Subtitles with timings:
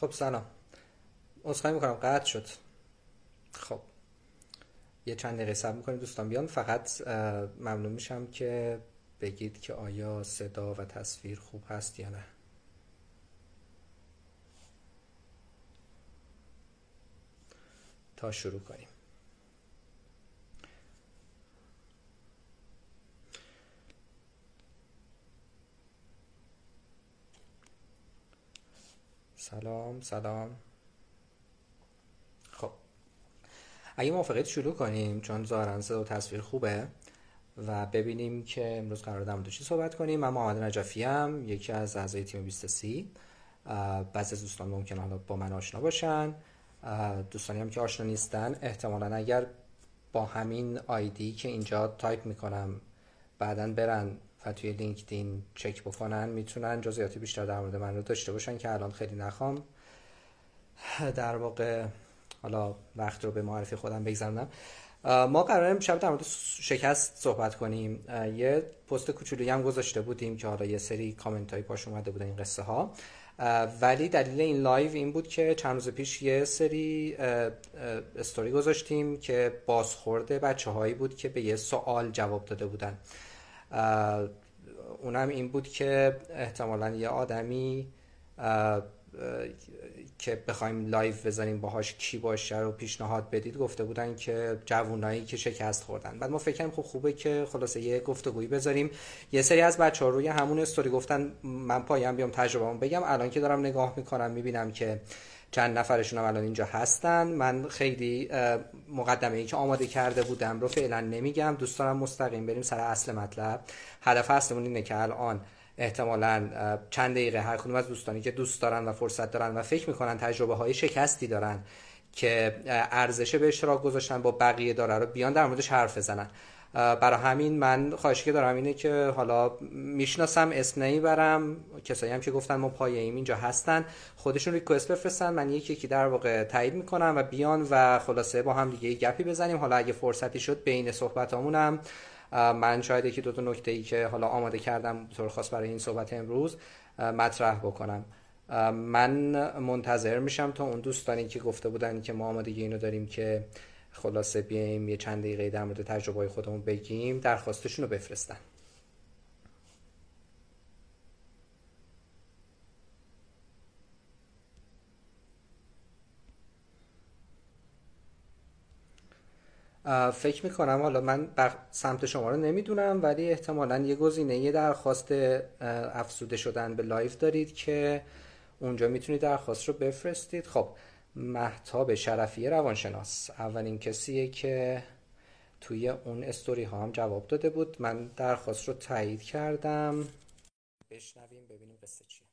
[0.00, 0.46] خب سلام.
[1.44, 1.94] عذرخواهی می‌کنم.
[1.94, 2.46] قطع شد.
[3.52, 3.80] خب.
[5.06, 6.28] یه چند دقیقه صبر می‌کنیم دوستان.
[6.28, 7.08] بیان فقط
[7.60, 8.80] ممنون میشم که
[9.20, 12.24] بگید که آیا صدا و تصویر خوب هست یا نه.
[18.16, 18.88] تا شروع کنیم.
[29.50, 30.50] سلام سلام.
[32.50, 32.70] خب
[33.96, 36.88] اگه موافقید شروع کنیم چون ظاهرا صدا و تصویر خوبه
[37.66, 40.20] و ببینیم که امروز قراره در چی صحبت کنیم.
[40.20, 43.04] من محمد نجفی‌ام یکی از اعضای تیم 23
[44.12, 46.34] بعضی از دوستان ممکنه حالا با من آشنا باشن.
[47.30, 49.46] دوستانی هم که آشنا نیستن احتمالا اگر
[50.12, 52.80] با همین ID که اینجا تایپ می‌کنم
[53.38, 58.32] بعدا برن و توی لینکدین چک بکنن می‌تونن جزئیات بیشتر در مورد من رو داشته
[58.32, 59.62] باشن که الان خیلی نخوام.
[61.16, 61.84] در واقع
[62.42, 64.48] حالا وقت رو به معرفی خودم بگذرونم.
[65.04, 66.26] ما قراره امشب در مورد
[66.60, 68.04] شکست صحبت کنیم.
[68.36, 72.26] یه پست کوچولویی هم گذاشته بودیم که حالا یه سری کامنت های پاش اومده بودن
[72.26, 72.92] این قصه ها
[73.80, 77.16] ولی دلیل این live این بود که چند روز پیش یه سری
[78.16, 82.98] استوری گذاشتیم که بازخورد بچه هایی بود که به یه سوال جواب داده بودن.
[85.02, 87.86] اونم این بود که احتمالا یه آدمی
[90.18, 95.36] که بخوایم live بزنیم باهاش کی باشه رو پیشنهاد بدید گفته بودن که جوونایی که
[95.36, 96.18] شکست خوردن.
[96.18, 98.90] بعد ما فکر خب خوبه که خلاصه یه گفتگویی بذاریم.
[99.32, 103.02] یه سری از بچه ها روی همون استوری گفتن من پایه‌ام بیام تجربه بگم.
[103.04, 105.00] الان که دارم نگاه می‌کنم می‌بینم که
[105.50, 107.26] چند نفرشون هم الان اینجا هستن.
[107.26, 108.30] من خیلی
[108.88, 111.56] مقدمه ای که آماده کرده بودم رو فعلا نمیگم.
[111.58, 113.60] دوست دارم مستقیم بریم سر اصل مطلب.
[114.02, 115.40] هدف اصلمون اینه که الان
[115.78, 116.48] احتمالا
[116.90, 120.18] چند دقیقه هر کدوم از دوستانی که دوست دارن و فرصت دارن و فکر می‌کنن
[120.18, 121.62] تجربه های شکستی دارن
[122.12, 126.28] که ارزش به اشتراک گذاشتن با بقیه داره رو بیان در موردش حرف بزنن.
[126.76, 131.56] برای همین من خواهشی که دارم اینه که حالا می‌شناسم اسم نمی‌برم.
[131.84, 133.84] کسایی هم که گفتن ما پایه ایم اینجا هستن.
[134.16, 135.32] خودشون ریکوست بفرستن.
[135.32, 139.24] من یکی یکی در واقع تایید می‌کنم و بیان و خلاصه با هم دیگه گپی
[139.24, 139.56] بزنیم.
[139.56, 141.78] حالا اگه فرصتی شد بین صحبتامونم
[142.32, 145.78] من شاید یکی دو تا نکته ای که حالا آماده کردم طور خاص برای این
[145.78, 146.56] صحبت امروز
[146.98, 148.04] مطرح بکنم.
[148.72, 149.10] من
[149.58, 153.44] منتظر میشم تا اون دوستانی که گفته بودن که ما آمادگی اینو داریم که
[154.02, 158.36] خلاصه بیایم یه چند دقیقه در مورد تجربه خودمون بگیم درخواستشون رو بفرستن.
[170.12, 171.28] فکر می‌کنم حالا من
[171.70, 175.12] سمت شما رو نمی‌دونم ولی احتمالا یه گزینه یه درخواست
[175.60, 178.02] افزوده شدن به live دارید که
[178.60, 180.46] اونجا می‌تونید درخواست رو بفرستید.
[180.46, 180.68] خب
[181.16, 183.30] مهتاب شرفی روانشناس.
[183.30, 184.84] اولین کسیه که
[185.60, 187.82] توی اون استوری ها هم جواب داده بود.
[187.82, 190.08] من درخواست رو تایید کردم.
[190.90, 192.26] بشنویم ببینیم قصه چیه.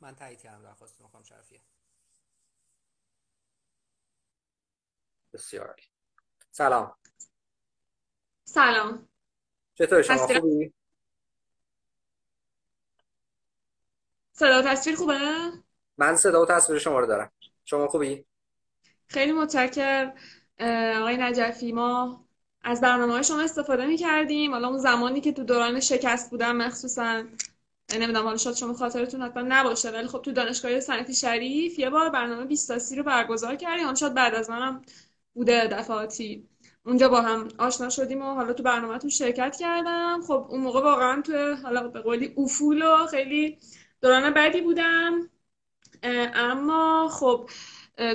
[0.00, 1.60] من تایید کردم درخواست رو شرفیه.
[5.32, 5.76] بسیار.
[6.50, 6.96] سلام.
[8.44, 9.08] سلام.
[9.74, 10.75] چطور شما؟ خوبی؟
[14.38, 15.18] صدا و تصویر خوبه؟
[15.98, 17.30] من صدا و تصویر شما رو دارم.
[17.64, 18.24] شما خوبی؟
[19.06, 20.12] خیلی متشکر
[21.00, 22.24] آقای نجفی ما
[22.62, 27.24] از برنامه شما استفاده می کردیم حالا اون زمانی که تو دوران شکست بودم مخصوصا.
[27.94, 32.10] نمی‌دونم حالا شاید شما خاطرتون حتما نباشه ولی خب تو دانشگاه صنعتی شریف یه بار
[32.10, 33.94] برنامه 20 رو برگزار کردیم.
[33.94, 34.82] شاید بعد از منم
[35.34, 36.48] بوده دفعاتی.
[36.86, 40.20] اونجا با هم آشنا شدیم و حالا تو برنامهتون شرکت کردم.
[40.26, 43.58] خب اون موقع واقعا تو حالا به قولی افول و خیلی
[44.06, 45.30] دوران بعدی بودم
[46.34, 47.50] اما خب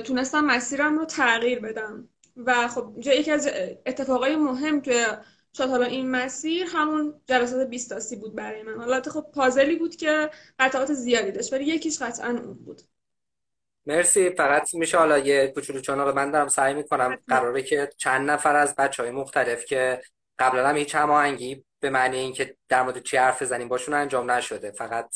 [0.06, 2.08] تونستم مسیرم رو تغییر بدم.
[2.36, 3.50] و خب یکی از
[3.86, 5.06] اتفاقای مهم که
[5.52, 8.78] شاید حالا این مسیر همون جلسات بیستاسی بود برای من.
[8.78, 12.82] حالا خب پازلی بود که قطعات زیادی داشت ولی یکیش قطعا اون بود.
[13.86, 14.30] مرسی.
[14.30, 17.18] فقط میشه حالا یه کوچولو چون من دارم سعی می‌کنم.
[17.28, 20.02] قراره که چند نفر از بچه های مختلف که
[20.38, 24.70] قبلا هم هیچ هماهنگی به معنی اینکه در مورد چی حرف بزنیم باشون انجام نشده.
[24.70, 25.14] فقط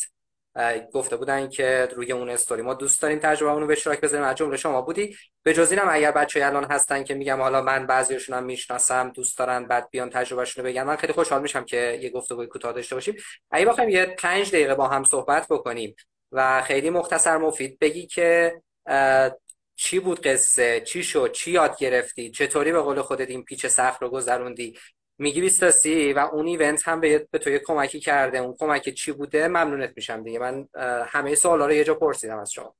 [0.92, 4.26] گفته بودن که روی اون استوری ما دوست داریم تجربه اونو به اشتراک بذاریم.
[4.26, 5.16] از شما بودی.
[5.42, 9.38] به جز اینم اگر بچه الان هستن که میگم حالا من بعضیشون هم می‌شناسم دوست
[9.38, 12.94] دارن بعد بیان تجربهشون رو بگن من خیلی خوشحال میشم که یه گفتگوی کوتاه داشته
[12.94, 13.16] باشیم.
[13.50, 15.96] اگه بخوایم یه 5 دقیقه با هم صحبت بکنیم
[16.32, 18.62] و خیلی مختصر مفید بگی که
[19.76, 24.02] چی بود قصه چی شد چی یاد گرفتی چطوری به قول خودت این پیچ سخت
[24.02, 24.78] رو گذروندی؟
[25.18, 25.86] میگی 20
[26.16, 28.38] و اون ایونت هم به, به تو کمکی کرده.
[28.38, 30.38] اون کمکی چی بوده؟ ممنونت میشم دیگه.
[30.38, 30.68] من
[31.08, 32.74] همه سوالا رو یه جا پرسیدم از شما.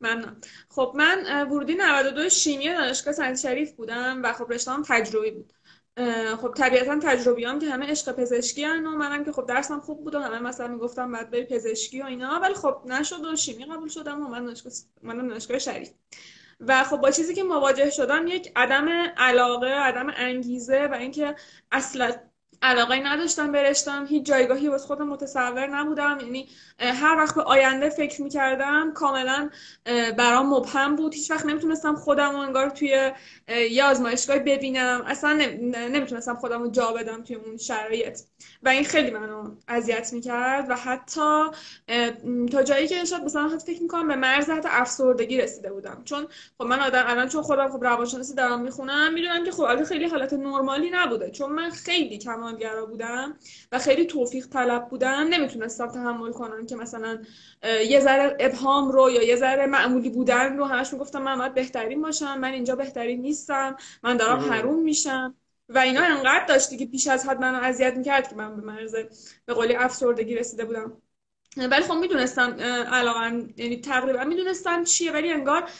[0.00, 0.40] ممنون.
[0.70, 5.52] خب من ورودی 92 شیمی دانشگاه سنت شریف بودم و خب رشتهام تجربی بود.
[6.36, 10.14] خب طبیعتا تجربیام که همه عشق پزشکی هن و منم که خب درسم خوب بود
[10.14, 12.40] و همه مثلا می‌گفتم بعد بری پزشکی و اینا.
[12.42, 15.90] ولی خب نشد و شیمی قبول شدم و من دانشگاه من دانشگاه شریف.
[16.60, 21.34] و خب با چیزی که مواجه شدم یک عدم علاقه عدم انگیزه و اینکه
[21.72, 22.12] اصلا
[22.62, 24.06] علاقه نداشتم برشتم.
[24.06, 26.18] هیچ جایگاهی واسه خودم متصور نبودم.
[26.20, 26.48] یعنی
[26.78, 29.50] هر وقت به آینده فکر می‌کردم کاملا
[30.18, 31.14] برام مبهم بود.
[31.14, 33.12] هیچ وقت نمی‌تونستم خودم رو انگار توی
[33.70, 35.04] یه آزمایشگاه ببینم.
[35.06, 35.32] اصلا
[35.72, 38.20] نمی‌تونستم خودم رو جا بدم توی اون شرایط.
[38.66, 41.44] و این خیلی منو اذیت می‌کرد و حتی
[42.52, 46.02] تا جایی که شد مثلا حتی فکر می‌کنم به مرز حتی افسردگی رسیده بودم.
[46.04, 46.26] چون
[46.58, 50.32] خب من آدم الان چون خودم خب روانشناسی دارم می‌خونم می‌دونم که خب خیلی حالت
[50.32, 51.30] نرمالی نبوده.
[51.30, 53.36] چون من خیلی کمالگرا بودم
[53.72, 57.18] و خیلی توفیق طلب بودم نمی‌تونستم تحمل کنم که مثلا
[57.88, 62.02] یه ذره ابهام رو یا یه ذره معمولی بودن رو همش می‌گفتم من باید بهترین
[62.02, 65.34] باشم من اینجا بهترین نیستم من دارم حروم میشم.
[65.68, 68.94] و اینا انقدر داشتی که پیش از حد منو اذیت می‌کرد که من به مرز
[69.46, 71.02] به قولی افسردگی رسیده بودم.
[71.56, 72.60] ولی خب می‌دونستم
[72.92, 75.70] علاقا یعنی تقریبا می‌دونستم چیه ولی انگار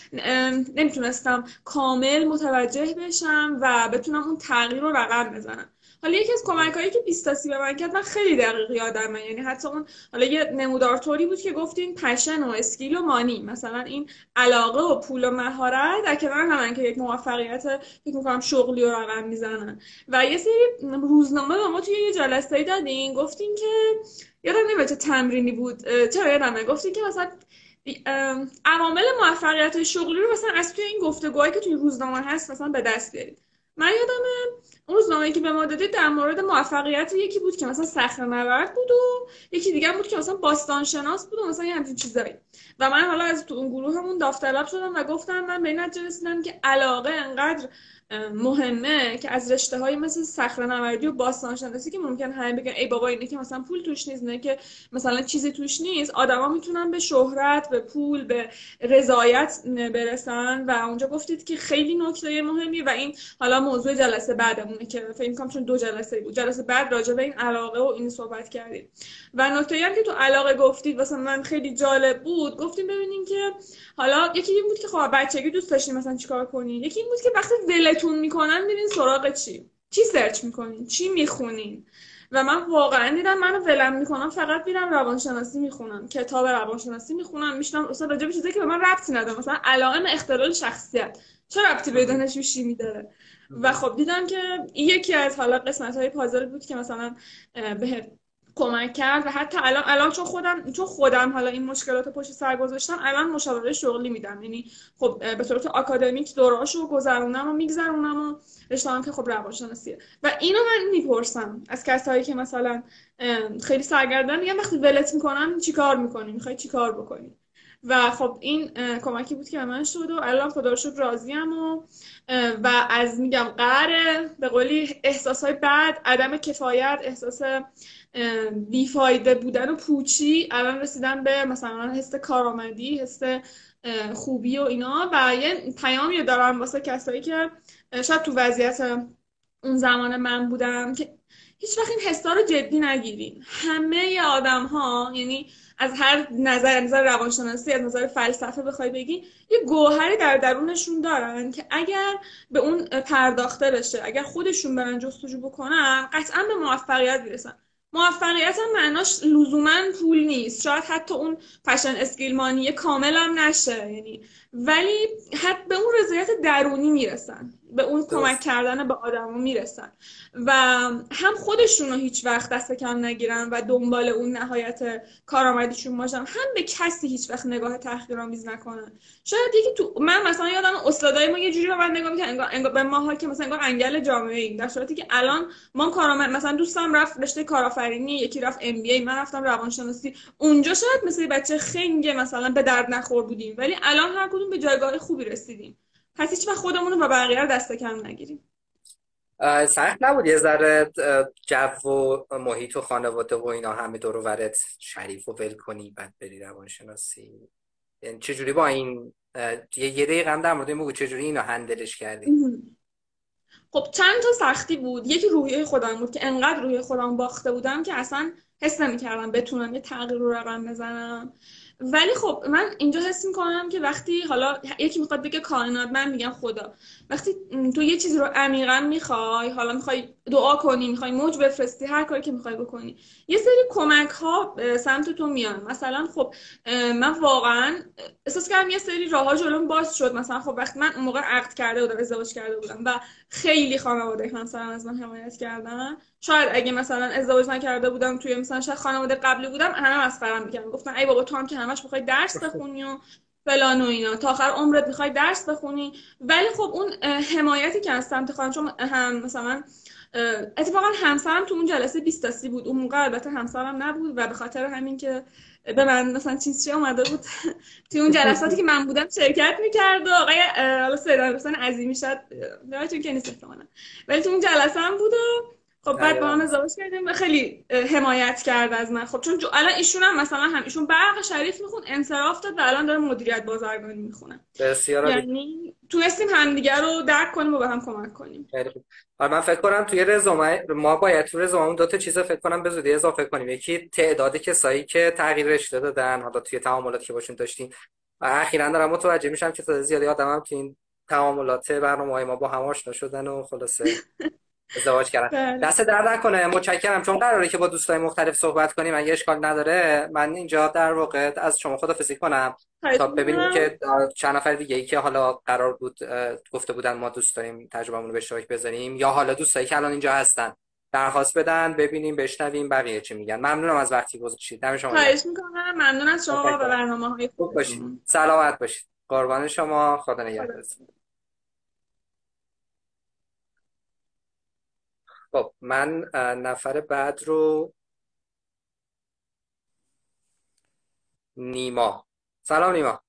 [0.75, 5.71] نمی‌تونستم کامل متوجه بشم و بتونم اون تغییر رو رقم بزنم.
[6.07, 9.41] حالا یکی از کمک هایی که بیستاسی به من کرد من خیلی دقیق یادمه یعنی
[9.41, 13.43] حتی اون حالا یه نمودار طوری بود که گفتین پشن و اسکیل و مانی.
[13.43, 17.63] مثلا این علاقه و پول و مهارت در کنار همن که یک موفقیت
[18.05, 19.81] فکر می‌کنم شغلی و رقم می‌زنن.
[20.09, 20.53] و یه سری
[21.03, 23.15] روزنامه به ما توی یه جلسه دادین.
[23.15, 24.01] گفتین که
[24.45, 27.31] یادم نمیاد چه تمرینی بود چرا یادمه گفتین که مثلا
[28.65, 32.81] عوامل موفقیت شغلی رو مثلا از توی این گفتگوهایی که توی روزنامه هست مثلا به
[32.81, 33.46] دست بیارید.
[33.77, 37.85] من یادمه اون روزنامه که به ما داده در مورد موفقیت یکی بود که مثلا
[37.85, 41.75] صخره نورد بود و یکی دیگه بود که مثلا باستان شناس بود و مثلا یه
[41.75, 42.35] همچین چیزایی.
[42.79, 45.81] و من حالا از تو اون گروه همون داوطلب شدم و گفتم من به این
[45.81, 47.69] نتیجه رسیدم که علاقه انقدر
[48.11, 52.87] مهمه که از رشته های مثل صخره و باستان شناسی که ممکن همه بگن ای
[52.87, 54.59] بابا اینه که مثلا پول توش نیست نه که
[54.93, 56.11] مثلا چیزی توش نیست.
[56.11, 58.51] آدما می‌تونن به شهرت به پول به
[58.81, 59.61] رضایت
[59.95, 65.01] برسن و اونجا گفتید که خیلی نکته مهمی و این حالا موضوع جلسه بعدمونه که
[65.19, 66.35] فکر کنم چون دو جلسه بود.
[66.35, 68.89] جلسه بعد راجع به این علاقه و این صحبت کردیم.
[69.35, 72.57] و نکته که تو علاقه گفتید واسه من خیلی جالب بود.
[72.57, 73.53] گفتیم ببینین که
[73.97, 77.21] حالا یکی این بود که خب بچگی دوست داشتین مثلا چیکار کنین یکی این بود
[77.21, 77.55] که وقتی
[77.97, 81.87] ولتون می‌کنن میرین سراغ چی؟ چی سرچ می‌کنین؟ چی می‌خونین؟
[82.33, 87.87] و من واقعا دیدم منو ولم می‌کنم فقط میرم روانشناسی می‌خونم کتاب روانشناسی می‌خونم میشنم
[87.87, 89.39] اصلا راجع به که به من ربطی نداره.
[89.39, 91.19] مثلا علائم اختلال شخصیت.
[91.49, 93.11] چه ربطی به دانشجو شیمی داره؟
[93.51, 94.43] و خب دیدم که
[94.75, 97.17] یکی از حالا قسمت های پازل بود که مثلا
[97.55, 98.11] به
[98.57, 102.57] کمک کرد و حتی الان الان چون خودم چون خودم حالا این مشکلات پشت سر
[102.57, 104.43] گذاشتم الان مشاوره شغلی میدم.
[104.43, 108.35] یعنی خب به صورت آکادمیک دوراشو گذرونم و میگذرونم و
[108.71, 112.83] رشتهام که خب روانشناسیه و اینو من می‌پرسم از کسایی که مثلا
[113.63, 117.37] خیلی سرگردن میگم وقتی ولت می‌کنن چیکار می‌کنی؟ می‌خوای چیکار بکنی؟
[117.85, 121.53] و خب این کمکی بود که به من شد و الان خدا رو شکر راضیم
[121.53, 121.83] و
[122.63, 127.43] و از میگم قره به قولی احساس های بد عدم کفایت احساس
[128.53, 133.21] بیفایده بودن و پوچی الان رسیدن به مثلا حس کارآمدی حس
[134.15, 137.51] خوبی و اینا و یه پیامی دارم واسه کسایی که
[138.03, 138.81] شاید تو وضعیت
[139.65, 141.17] اون زمان من بودم که
[141.59, 143.45] هیچ وقت این حسا رو جدی نگیرین.
[143.47, 149.59] همه آدم ها یعنی از هر نظر نظر روانشناسی از نظر فلسفه بخوای بگی یه
[149.67, 152.15] گوهری در درونشون دارن که اگر
[152.51, 157.55] به اون پرداخته بشه اگر خودشون برن جستجو بکنن قطعا به موفقیت می‌رسن.
[157.97, 160.63] موفقیت هم معناش لزوما پول نیست.
[160.63, 163.93] شاید حتی اون فشن اسکیلمانی کامل هم نشه.
[163.93, 164.21] یعنی
[164.53, 165.09] ولی
[165.43, 167.53] حتی به اون رضایت درونی می‌رسن.
[167.73, 169.93] به اون کمک کردن به آدم می‌رسن.
[170.35, 170.53] و
[171.11, 176.19] هم خودشون رو هیچ وقت دست کم نگیرن و دنبال اون نهایت کارآمدیشون باشن.
[176.19, 178.93] هم به کسی هیچ وقت نگاه تحقیرآمیز نکنن.
[179.25, 182.49] شاید یکی تو من مثلا یادم استادای ما یه جوری به من نگاه می‌کنن انگار,
[182.53, 184.57] انگار به ما که مثلا انگار انگل جامعه ایم.
[184.57, 188.93] در صورتی که الان ما کارآمد مثلا دوستم رفت رشته کارآفرینی یکی رفت ام بی
[188.93, 190.15] ای من رفتم روانشناسی.
[190.39, 193.55] اونجا شاید مثل بچه خنگ مثلا به درد نخور بودیم.
[193.59, 195.79] ولی الان هر کدوم به جایگاه خوبی رسیدیم.
[196.15, 198.49] پس هیچ وقت خودمون رو و بقیه رو دست کم نگیریم.
[199.69, 200.93] سخت نبود یه ذره
[201.47, 201.89] جو
[202.31, 206.41] و محیط و خانواده و اینا همه دور ورت شریف و ول کنی بعد بری
[206.41, 207.49] روانشناسی.
[208.03, 209.13] یعنی چجوری با این
[209.77, 212.33] یه دقیقه هم در مورد چجوری اینو هندلش کردی؟
[213.71, 215.07] خب چند تا سختی بود.
[215.07, 219.75] یکی روحیه خودم بود که انقدر روحیه خودم باخته بودم که اصلا حس نمی‌کردم بتونم
[219.75, 221.33] یه تغییر رو رقم بزنم.
[221.81, 226.31] ولی خب من اینجا حس می‌کنم که وقتی حالا یکی می‌خواد بگه کائنات من میگم
[226.31, 226.73] خدا.
[227.11, 227.31] وقتی
[227.75, 232.23] تو یه چیزی رو عمیقا می‌خوای حالا می‌خوای دعا کنی می‌خوای موج بفرستی هر کاری
[232.23, 232.97] که می‌خوای بکنی
[233.29, 235.65] یه سری کمک ها سمت تو میان.
[235.65, 236.35] مثلا خب
[236.95, 237.77] من واقعا
[238.27, 240.15] احساس کردم یه سری راه ها جلوم باز شد.
[240.15, 244.31] مثلا خب وقتی من اون موقع عقد کرده بودم ازدواج کرده بودم و خیلی خانواده
[244.35, 245.97] همسرم از من حمایت کردن.
[246.21, 250.71] شاید اگه مثلا ازدواج نکرده بودم توی مثلا شاید خانواده قبلی بودم همه مسخرم می‌کردن.
[250.71, 252.99] گفتن ای بابا تو هم که همش می‌خوای درس بخونی و
[253.45, 254.17] فلان و اینا.
[254.17, 255.93] تا آخر عمرت می‌خوای درس بخونی.
[256.21, 256.93] ولی خب اون
[257.37, 259.63] حمایتی که از سمت خانم چون هم مثلا
[260.57, 262.69] اتفاقا همسرم تو اون جلسه 20 تا 30 بود.
[262.69, 265.23] اون موقع البته همسرم نبود و به خاطر همین که
[265.65, 267.21] به من مثلا چیز چی اومده بود.
[267.91, 272.19] توی اون جلساتی که من بودم شرکت می‌کرد و آقای حالا سیدان حسین عظیمی شد
[272.73, 273.45] یادتون که نیست
[274.09, 275.56] ولی تو اون جلسه هم بود و
[275.87, 279.05] خب بعد با هم ازدواج کردیم و خیلی حمایت کرد از من.
[279.05, 282.87] خب چون الان ایشون هم مثلا هم ایشون برق شریف میخون انصراف داد و الان
[282.87, 284.41] داره مدیریت بازرگانی می‌خونه.
[284.61, 288.49] بسیار یعنی تونستیم همدیگه رو درک کنیم و به هم کمک کنیم.
[288.51, 288.85] خیلی خوب.
[289.19, 292.63] آره، من فکر کنم توی رزومه ما باید توی رزومه دو تا چیز فکر کنم
[292.63, 293.49] به زودی اضافه کنیم.
[293.49, 297.71] یکی تعداد کسایی که تغییر رشته دادن حالا توی تعاملاتی که باشون داشتیم.
[298.21, 300.77] و اخیرا دارم متوجه میشم که تعداد زیادی آدمم تو این
[301.09, 303.85] تعاملات برنامه‌های ما با هم آشنا شدن و خلاصه.
[304.77, 305.29] ازدواج کردن.
[305.29, 305.59] بله.
[305.59, 307.03] دست در نکنه متشکرم.
[307.03, 311.33] چون قراره که با دوستای مختلف صحبت کنیم اگه اشکال نداره من اینجا در واقع
[311.37, 312.57] از شما خدافظی کنم.
[312.99, 313.79] تا ببینیم که
[314.17, 315.99] چند نفر دیگه ای که حالا قرار بود
[316.53, 319.91] گفته بودن ما دوست داریم تجربهمون رو به اشتراک بذاریم یا حالا دوستایی که الان
[319.91, 320.53] اینجا هستن
[320.93, 323.37] درخواست بدن ببینیم بشنویم بقیه چی میگن.
[323.37, 324.61] ممنونم از وقتی گذاشتید.
[324.61, 325.75] دم شما خواهش می‌کنم.
[325.75, 327.83] ممنون از شما و برنامه های خوب باشید.
[328.05, 328.87] سلامت باشید.
[329.09, 329.97] قربان شما.
[329.97, 330.63] خدا نگهدار
[335.37, 336.11] خب من
[336.43, 337.73] نفر بعد رو
[341.37, 342.07] نیما.
[342.43, 343.01] سلام نیما.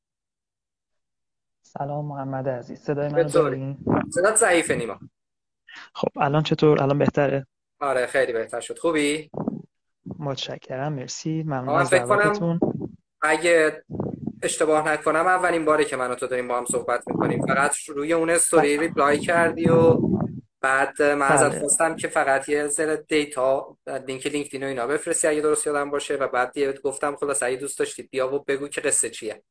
[1.62, 2.80] سلام محمد عزیز.
[2.80, 3.78] صدای من دارین
[4.10, 5.00] صدات ضعیفه نیما.
[5.94, 7.48] خب الان چطور؟ الان بهتره؟
[7.80, 8.80] آره خیلی بهتر شد.
[8.80, 9.32] خوبی؟
[10.20, 10.94] متشکرم.
[10.94, 11.44] مرسی.
[11.44, 12.60] ممنون من فکر کنم
[13.22, 13.84] اگه
[14.44, 17.46] اشتباه نکنم اولین باره که من و تو داریم با هم صحبت می‌کنیم.
[17.46, 20.00] فقط روی اون story reply کردی و
[20.62, 21.60] بعد من ازت بله.
[21.60, 23.78] خواستم که فقط یه ذره data
[24.08, 27.58] لینک لینکدین و اینا بفرستی اگه درست یادم باشه و بعد دیگه گفتم خلاص اگه
[27.58, 29.44] دوست داشتید بیا و بگو که قصه چیه.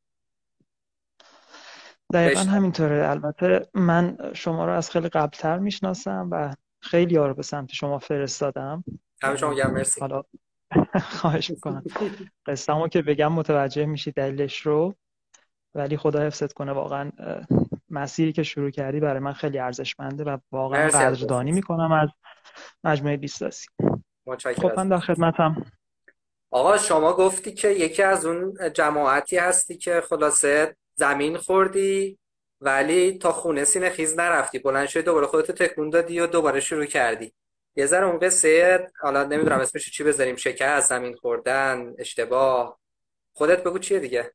[2.15, 3.11] دقیقا همینطوره.
[3.11, 7.99] البته من شما رو از خیلی قبلتر می‌شناسم و خیلی ها رو به سمت شما
[7.99, 8.85] فرستادم.
[9.23, 10.01] همه شما گم مرسی.
[10.01, 10.23] حالا
[11.21, 11.83] خواهش می‌کنم.
[12.47, 14.95] قصه که بگم متوجه میشید دلیلش رو.
[15.75, 17.13] ولی خدا حفظت کنه واقعا
[17.91, 22.09] مسیری که شروع کردی برای من خیلی ارزشمنده و واقعا قدردانی می‌کنم از
[22.85, 23.67] مجموعه بیستاسی
[24.57, 25.65] خب من در خدمتم.
[26.51, 32.19] آقا شما گفتی که یکی از اون جماعتی هستی که خلاصه زمین خوردی
[32.61, 34.59] ولی تا خونه سینه خیز نرفتی.
[34.59, 37.33] بلند شدی دوباره خودتو تکون دادی و دوباره شروع کردی.
[37.77, 42.79] یه ذره اون قصه حالا نمی‌دونم اسمش چی بذاریم از زمین خوردن اشتباه.
[43.33, 44.33] خودت بگو چیه دیگه؟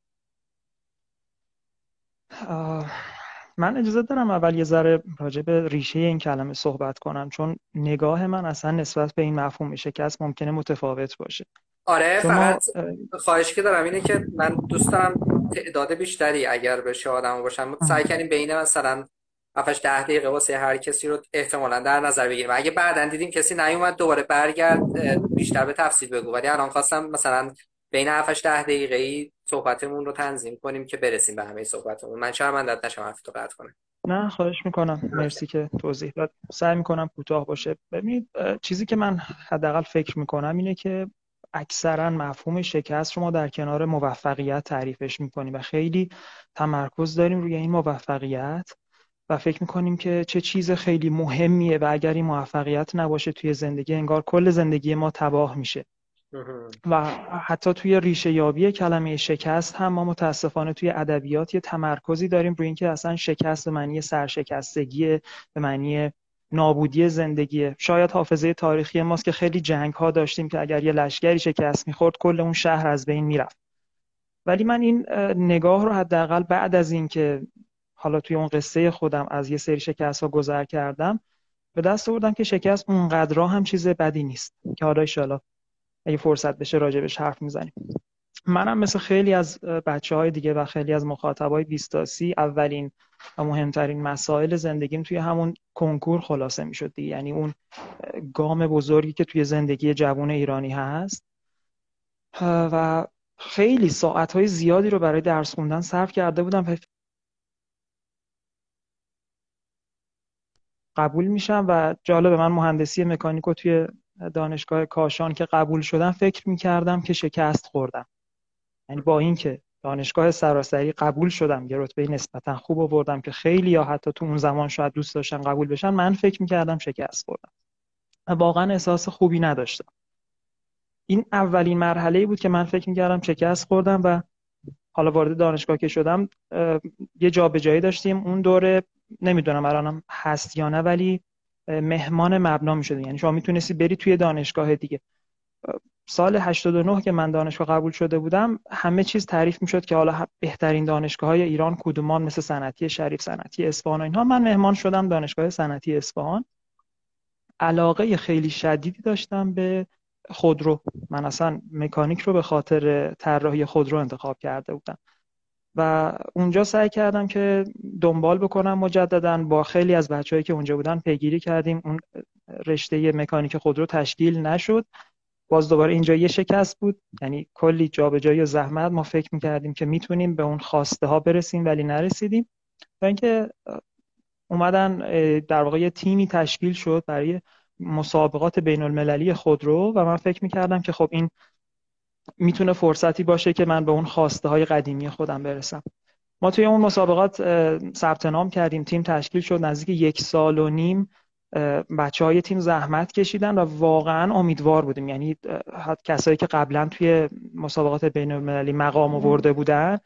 [3.56, 8.26] من اجازه دارم اول یه ذره راجع به ریشه این کلمه صحبت کنم چون نگاه
[8.26, 11.46] من اصلا نسبت به این مفهوم شکست ممکنه متفاوت باشه.
[11.84, 12.64] آره فقط
[13.12, 15.14] خواهش که دارم اینه که من دوست دارم
[15.54, 17.76] تعداد بیشتری اگر بشه آدم باشم.
[17.88, 19.08] سعی کنیم بین مثلا
[19.56, 22.50] 7 ده دقیقه واسه هر کسی رو احتمالا در نظر بگیریم.
[22.52, 24.82] اگه بعدا دیدیم کسی نیومد دوباره برگرد
[25.34, 26.32] بیشتر به تفصیل بگو.
[26.32, 27.50] ولی الان خواستم مثلا
[27.90, 32.18] بین 7 ده دقیقه ای صحبتمون رو تنظیم کنیم که برسیم به همه صحبتمون.
[32.18, 33.74] من شرمندت نشم حرف تو قطع کنم.
[34.08, 35.10] نه خواهش می‌کنم.
[35.12, 36.32] مرسی که توضیح داد.
[36.52, 37.76] سعی می‌کنم کوتاه باشه.
[37.92, 38.28] ببینید
[38.62, 39.16] چیزی که من
[39.48, 41.06] حداقل فکر می‌کنم اینه که
[41.52, 46.08] اکثرا مفهوم شکست رو ما در کنار موفقیت تعریفش می‌کنیم و خیلی
[46.54, 48.70] تمرکز داریم روی این موفقیت
[49.28, 53.94] و فکر می‌کنیم که چه چیز خیلی مهمیه و اگر این موفقیت نباشه توی زندگی
[53.94, 55.84] انگار کل زندگی ما تباه میشه.
[56.86, 57.04] و
[57.46, 62.66] حتی توی ریشه یابی کلمه شکست هم ما متاسفانه توی ادبیات یه تمرکزی داریم روی
[62.66, 65.20] اینکه اصلا شکست به معنی سرشکستگی
[65.52, 66.10] به معنی
[66.52, 67.74] نابودی زندگی.
[67.78, 72.16] شاید حافظه تاریخی ماست که خیلی جنگ ها داشتیم که اگر یه لشکری شکست می‌خورد
[72.20, 73.56] کل اون شهر از بین می‌رفت.
[74.46, 77.42] ولی من این نگاه رو حداقل بعد از اینکه
[77.94, 81.20] حالا توی اون قصه خودم از یه سری شکست ها گذر کردم
[81.74, 84.54] به دست آوردم که شکست اونقدر هم چیز بدی نیست.
[84.78, 85.04] که حالا
[86.06, 87.72] اگه فرصت بشه راجبش حرف می‌زنیم.
[88.46, 92.90] منم مثل خیلی از بچه های دیگه و خیلی از مخاطبای بیستاسی اولین
[93.38, 97.54] و مهمترین مسائل زندگیم توی همون کنکور خلاصه می شد یعنی اون
[98.34, 101.24] گام بزرگی که توی زندگی جوان ایرانی هست.
[102.42, 103.06] و
[103.38, 106.76] خیلی ساعت های زیادی رو برای درس خوندن صرف کرده بودم.
[110.96, 113.86] قبول میشم و جالب من مهندسی مکانیک رو توی
[114.34, 118.06] دانشگاه کاشان که قبول شدم فکر می‌کردم که شکست خوردم.
[118.88, 123.84] یعنی با اینکه دانشگاه سراسری قبول شدم یه رتبه نسبتا خوب آوردم که خیلی یا
[123.84, 127.52] حتی تو اون زمان شاید دوست داشتن قبول بشن من فکر می‌کردم شکست خوردم.
[128.26, 129.92] و واقعا احساس خوبی نداشتم.
[131.06, 134.22] این اولین مرحله بود که من فکر می‌کردم شکست خوردم و
[134.92, 136.28] حالا وارد دانشگاه که شدم
[137.20, 138.16] یه جایی داشتیم.
[138.16, 138.82] اون دوره
[139.20, 141.20] نمی‌دونم الانم هست یا نه ولی
[141.68, 145.00] مهمان مبنا می‌شده یعنی شما می‌تونستی بری توی دانشگاه دیگه.
[146.06, 150.84] سال 89 که من دانشگاه قبول شده بودم همه چیز تعریف می‌شد که حالا بهترین
[150.84, 154.24] دانشگاه های ایران کدومان؟ مثل صنعتی شریف صنعتی اصفهان و اینها.
[154.24, 156.44] من مهمان شدم دانشگاه صنعتی اصفهان.
[157.60, 159.86] علاقه خیلی شدیدی داشتم به
[160.30, 160.82] خودرو.
[161.10, 164.98] من اصلا مکانیک رو به خاطر طراحی خودرو انتخاب کرده بودم.
[165.74, 167.64] و اونجا سعی کردم که
[168.00, 171.82] دنبال بکنم مجددا با خیلی از بچههایی که اونجا بودن پیگیری کردیم.
[171.84, 171.98] اون
[172.66, 174.86] رشته مکانیک خودرو تشکیل نشد.
[175.48, 177.00] باز دوباره اینجا یه شکست بود.
[177.22, 181.64] یعنی کلی جابجایی و زحمت ما فکر می‌کردیم که می‌تونیم به اون خواسته ها برسیم
[181.64, 182.48] ولی نرسیدیم.
[183.00, 183.48] تا اینکه
[184.50, 184.98] اومدن
[185.38, 187.40] در واقع یه تیمی تشکیل شد برای
[187.80, 191.28] مسابقات بین المللی خودرو و من فکر می‌کردم که خب این
[192.38, 195.82] می‌تونه فرصتی باشه که من به اون خواسته های قدیمی خودم برسم.
[196.42, 197.36] ما توی اون مسابقات
[197.96, 201.10] ثبت نام کردیم تیم تشکیل شد نزدیک یک سال و نیم
[201.98, 205.08] بچه های تیم زحمت کشیدن و واقعا امیدوار بودیم.
[205.08, 205.36] یعنی
[206.04, 209.98] کسایی که قبلا توی مسابقات بین المللی مقام آورده بودن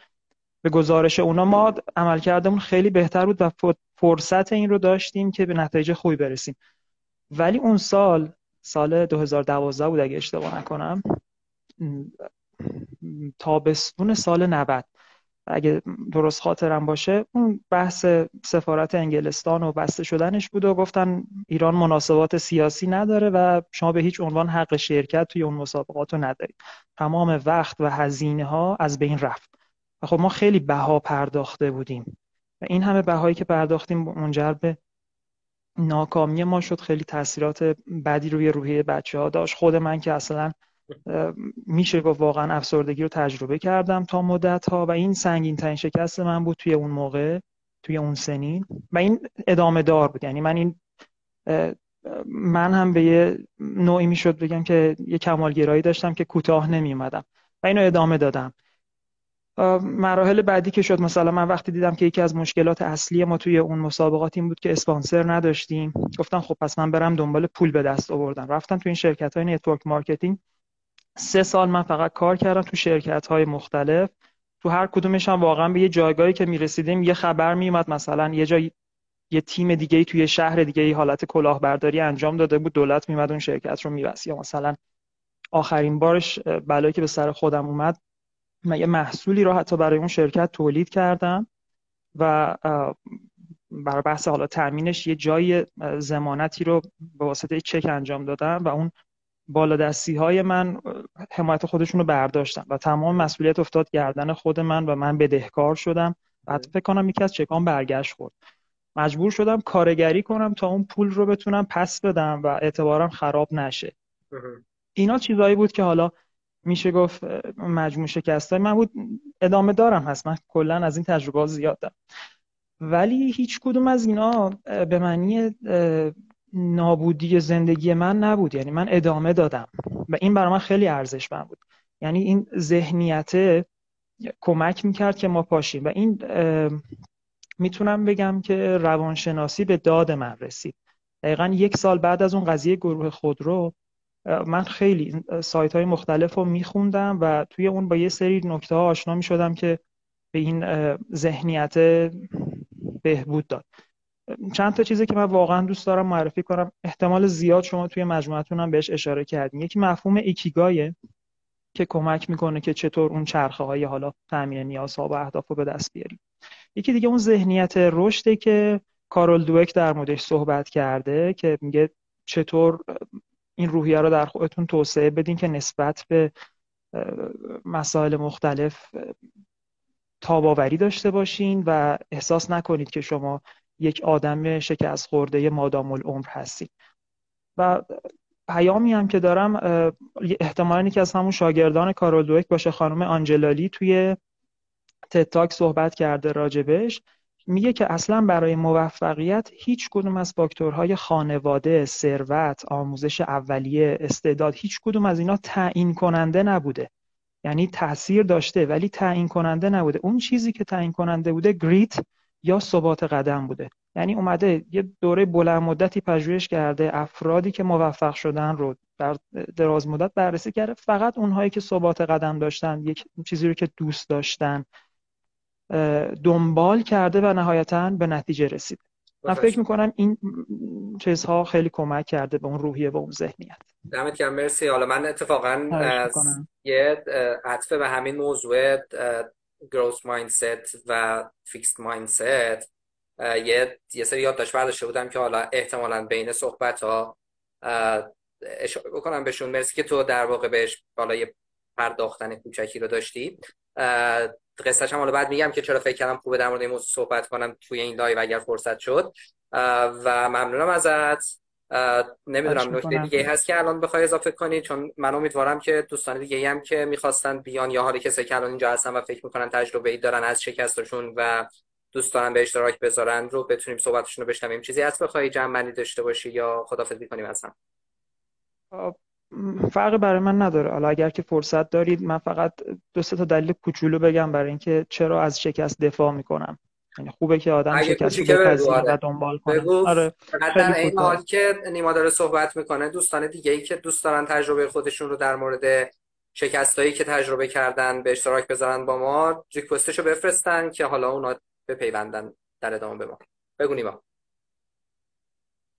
[0.63, 3.51] به گزارش اونا ما عمل کردمون خیلی بهتر بود و
[3.97, 6.57] فرصت این رو داشتیم که به نتایج خوبی برسیم.
[7.31, 11.03] ولی اون سال سال 2012 بود اگه اشتباه نکنم
[13.39, 14.85] تابستون سال 90
[15.47, 18.07] اگه درست خاطرم باشه اون بحث
[18.45, 24.01] سفارت انگلستان و بسته شدنش بود و گفتن ایران مناسبات سیاسی نداره و شما به
[24.01, 26.57] هیچ عنوان حق شرکت توی اون مسابقات رو ندارید.
[26.99, 29.55] تمام وقت و هزینه ها از بین رفت.
[30.03, 32.19] و خب ما خیلی بها پرداخته بودیم.
[32.61, 34.79] و این همه بهایی که پرداختیم منجر به
[35.79, 36.81] ناکامی ما شد.
[36.81, 37.63] خیلی تاثیرات
[38.05, 39.57] بدی روی روحیه بچه ها داشت.
[39.57, 40.53] خود من که اصلا
[41.67, 46.21] میشه گفت واقعا افسردگی رو تجربه کردم تا مدت ها و این سنگین ترین شکست
[46.21, 47.39] من بود توی اون موقع
[47.83, 48.65] توی اون سنین.
[48.93, 50.25] و این ادامه دار بود.
[50.25, 50.75] یعنی من این
[52.27, 57.25] من هم به یه نوعی می‌شد بگم که یه کمالگرایی داشتم که کوتاه نمی اومدم
[57.63, 58.53] و اینو ادامه دادم.
[59.83, 63.59] مراحل بعدی که شد مثلا من وقتی دیدم که یکی از مشکلات اصلی ما توی
[63.59, 67.83] اون مسابقات این بود که اسپانسر نداشتیم گفتم خب پس من برم دنبال پول به
[67.83, 68.47] دست آوردن.
[68.49, 70.39] رفتم توی این شرکت های network marketing.
[71.17, 74.11] سه سال من فقط کار کردم تو شرکت های مختلف.
[74.63, 78.47] تو هر کدومش هم واقعا به یه جایگاهی که می‌رسیدیم یه خبر میومد مثلا یه
[78.47, 78.71] جای
[79.31, 82.73] یه تیم دیگه توی شهر دیگه ای حالت کلاهبرداری انجام داده بود.
[82.73, 84.27] دولت میمد اون شرکت رو میبست.
[84.27, 84.75] یا مثلا
[85.51, 87.99] آخرین بارش بلایی که به سر خودم اومد
[88.65, 91.47] من یه محصولی رو حتی برای اون شرکت تولید کردم
[92.15, 92.57] و
[93.71, 95.67] برای بحث حالا تامینش یه جای
[95.99, 98.91] زمانتی رو به واسطه چک انجام دادم و اون
[99.49, 100.81] بالادستی های من
[101.33, 106.15] حمایت خودشون رو برداشتن و تمام مسئولیت افتاد گردن خود من و من بدهکار شدم.
[106.45, 108.33] بعد فکر کنم یکی از چکان برگشت خورد.
[108.97, 113.97] مجبور شدم کارگری کنم تا اون پول رو بتونم پس بدم و اعتبارم خراب نشه.
[114.93, 116.11] اینا چیزایی بود که حالا
[116.65, 117.25] میشه گفت
[117.57, 118.91] مجموع شکست های من بود.
[119.41, 120.27] ادامه دارم هست.
[120.27, 121.95] من کلا از این تجربه زیاد دارم.
[122.81, 125.55] ولی هیچ کدوم از اینا به معنی
[126.53, 128.55] نابودی زندگی من نبود.
[128.55, 129.69] یعنی من ادامه دادم.
[130.09, 131.59] و این برای من خیلی ارزشمند بود.
[132.01, 133.65] یعنی این ذهنیت
[134.41, 135.85] کمک می‌کرد که ما پاشیم.
[135.85, 136.19] و این
[137.59, 140.75] می‌تونم بگم که روانشناسی به داد من رسید.
[141.23, 143.73] دقیقا یک سال بعد از اون قضیه گروه خودرو
[144.47, 148.87] من خیلی سایت های مختلف رو میخوندم و توی اون با یه سری نکته ها
[148.87, 149.79] آشنا می‌شدم که
[150.31, 150.65] به این
[151.15, 151.75] ذهنیت
[153.03, 153.65] بهبود داد.
[154.53, 156.73] چند تا چیزی که من واقعا دوست دارم معرفی کنم.
[156.85, 159.61] احتمال زیاد شما توی مجموعتون هم بهش اشاره کردین.
[159.61, 160.97] یکی مفهوم ایکیگایه
[161.75, 165.65] که کمک می‌کنه که چطور اون چرخه های حالا تامین نیازها و اهداف رو به
[165.65, 166.21] دست بیاریم.
[166.75, 171.91] یکی دیگه اون ذهنیت رشده که کارول دوک در موردش صحبت کرده که میگه
[172.25, 172.81] چطور
[173.55, 176.33] این روحیه رو در خودتون توسعه بدین که نسبت به
[177.65, 178.95] مسائل مختلف
[180.21, 183.43] تاباوری داشته باشین و احساس نکنید که شما
[183.79, 186.71] یک آدم شکست خورده مادام العمر هستید
[187.57, 187.83] و
[188.49, 189.57] پیامی هم که دارم
[190.41, 194.17] احتمالا که از همون شاگردان کارول دوک باشه خانم آنجلالی توی
[195.11, 197.03] تتاک صحبت کرده راجبش
[197.47, 204.81] میگه که اصلا برای موفقیت هیچ کدوم از فاکتورهای خانواده، ثروت، آموزش اولیه، استعداد هیچ
[204.83, 206.91] کدوم از اینا تعیین کننده نبوده.
[207.45, 210.01] یعنی تاثیر داشته ولی تعیین کننده نبوده.
[210.03, 211.97] اون چیزی که تعیین کننده بوده گریت
[212.47, 213.69] یا ثبات قدم بوده.
[213.97, 219.17] یعنی اومده یه دوره بلند مدتی پژوهش کرده افرادی که موفق شدن رو در
[219.57, 220.75] دراز مدت بررسی کرده.
[220.75, 224.65] فقط اونهایی که ثبات قدم داشتن یک چیزی رو که دوست داشتن
[226.25, 228.79] دنبال کرده و نهایتا به نتیجه رسید
[229.25, 230.19] من فکر می‌کنم این
[231.01, 233.59] چیزها خیلی کمک کرده به اون روحیه و اون ذهنیت.
[233.93, 234.69] دمت گرم مرسی.
[234.69, 235.71] حالا من اتفاقا
[236.65, 237.05] یه
[237.45, 238.77] عطف به همین موضوع
[239.73, 242.23] growth mindset و fixed mindset
[243.21, 247.17] یه یه سری یادداشت برداشته بودم که حالا احتمالا بین صحبت ها
[248.43, 249.51] اشاره بکنم بهشون.
[249.51, 251.35] مرسی که تو در واقع بهش حالا یه
[251.77, 253.39] پرداختن کوچکی رو داشتی.
[254.65, 257.29] قصهش هم حالا بعد میگم که چرا فکر کردم خوبه در مورد این موضوع صحبت
[257.29, 259.13] کنم توی این live اگر فرصت شد.
[259.53, 261.46] و ممنونم ازت.
[262.27, 266.51] نمی‌دونم نکته دیگه هست که الان بخوای اضافه کنی؟ چون من امیدوارم که دوستان دیگه
[266.51, 269.91] هم که می‌خواستن بیان یا حالی کسی که الان اینجا هستن و فکر می‌کنن تجربه
[269.91, 271.47] ای دارن از شکستشون و
[271.93, 274.61] دوستان به اشتراک بذارن رو بتونیم صحبتشون رو بشنویم.
[274.61, 277.51] چیزی هست بخوای جمع داشته باشی یا خدافظی کنیم اصلا؟
[279.73, 280.71] فرق برای من نداره.
[280.71, 282.53] حالا اگر که فرصت دارید من فقط
[282.95, 286.59] دو سه تا دلیل کوچولو بگم برای اینکه چرا از شکست دفاع می‌کنم.
[287.19, 288.99] خوبه که آدم شکست بپذیره و.
[289.03, 289.63] دنبال کنه.
[289.87, 290.13] آره
[290.57, 292.89] در این حال که نیما داره صحبت می‌کنه.
[292.89, 295.91] دوستان دیگه ای که دوست دارن تجربه خودشون رو در مورد
[296.35, 301.35] شکستایی که تجربه کردن به اشتراک بذارن با ما ریکوستشو بفرستن که حالا اونا
[301.69, 303.19] بپیوندن در ادامه به ما.
[303.59, 304.03] بگو نیما.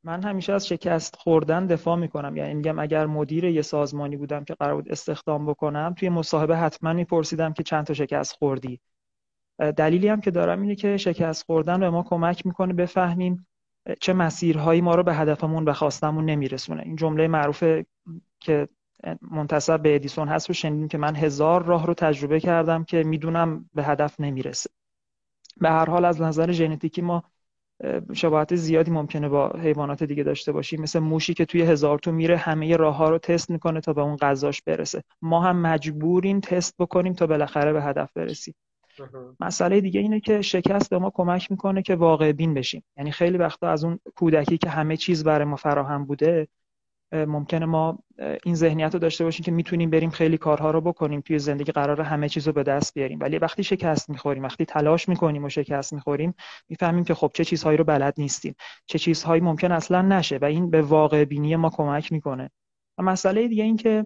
[0.04, 2.38] من همیشه از شکست خوردن دفاع می‌کنم.
[2.38, 6.94] یعنی میگم اگر مدیر یه سازمانی بودم که قرار بود استخدام بکنم توی مصاحبه حتما
[6.94, 8.80] میپرسیدم که چند تا شکست خوردی.
[9.60, 13.48] دلیلی هم که دارم اینه که شکست خوردن به ما کمک می‌کنه بفهمیم
[14.02, 16.84] چه مسیرهایی ما رو به هدفمون و خواستمون نمیرسونه.
[16.84, 17.86] این جمله معروفه
[18.40, 18.68] که
[19.32, 23.70] منتصب به ادیسون هست رو شنیدیم که من هزار راه رو تجربه کردم که می‌دونم
[23.74, 24.70] به هدف نمی‌رسه.
[25.58, 27.24] به هر حال از نظر ژنتیکی ما
[28.14, 30.82] شباهت زیادی ممکنه با حیوانات دیگه داشته باشیم.
[30.82, 34.02] مثل موشی که توی هزار تو میره همه راه ها رو تست می‌کنه تا به
[34.02, 35.04] اون غذاش برسه.
[35.22, 38.54] ما هم مجبوریم تست بکنیم تا بالاخره به هدف برسیم.
[39.40, 42.84] مسئله دیگه اینه که شکست به ما کمک می‌کنه که واقع بین بشیم.
[42.98, 46.48] یعنی خیلی وقتا از اون کودکی که همه چیز برای ما فراهم بوده
[47.12, 48.00] ممکنه ما
[48.44, 52.02] این ذهنیت رو داشته باشیم که می‌تونیم بریم خیلی کارها رو بکنیم توی زندگی قرار
[52.02, 53.20] همه چیز رو به دست بیاریم.
[53.20, 56.34] ولی وقتی شکست می‌خوریم وقتی تلاش می‌کنیم و شکست می‌خوریم
[56.70, 58.56] می‌فهمیم که خب چه چیزهایی رو بلد نیستیم.
[58.86, 62.50] چه چیزهایی ممکن اصلا نشه و این به واقع بینی ما کمک می‌کنه.
[62.98, 64.06] و مسئله دیگه این که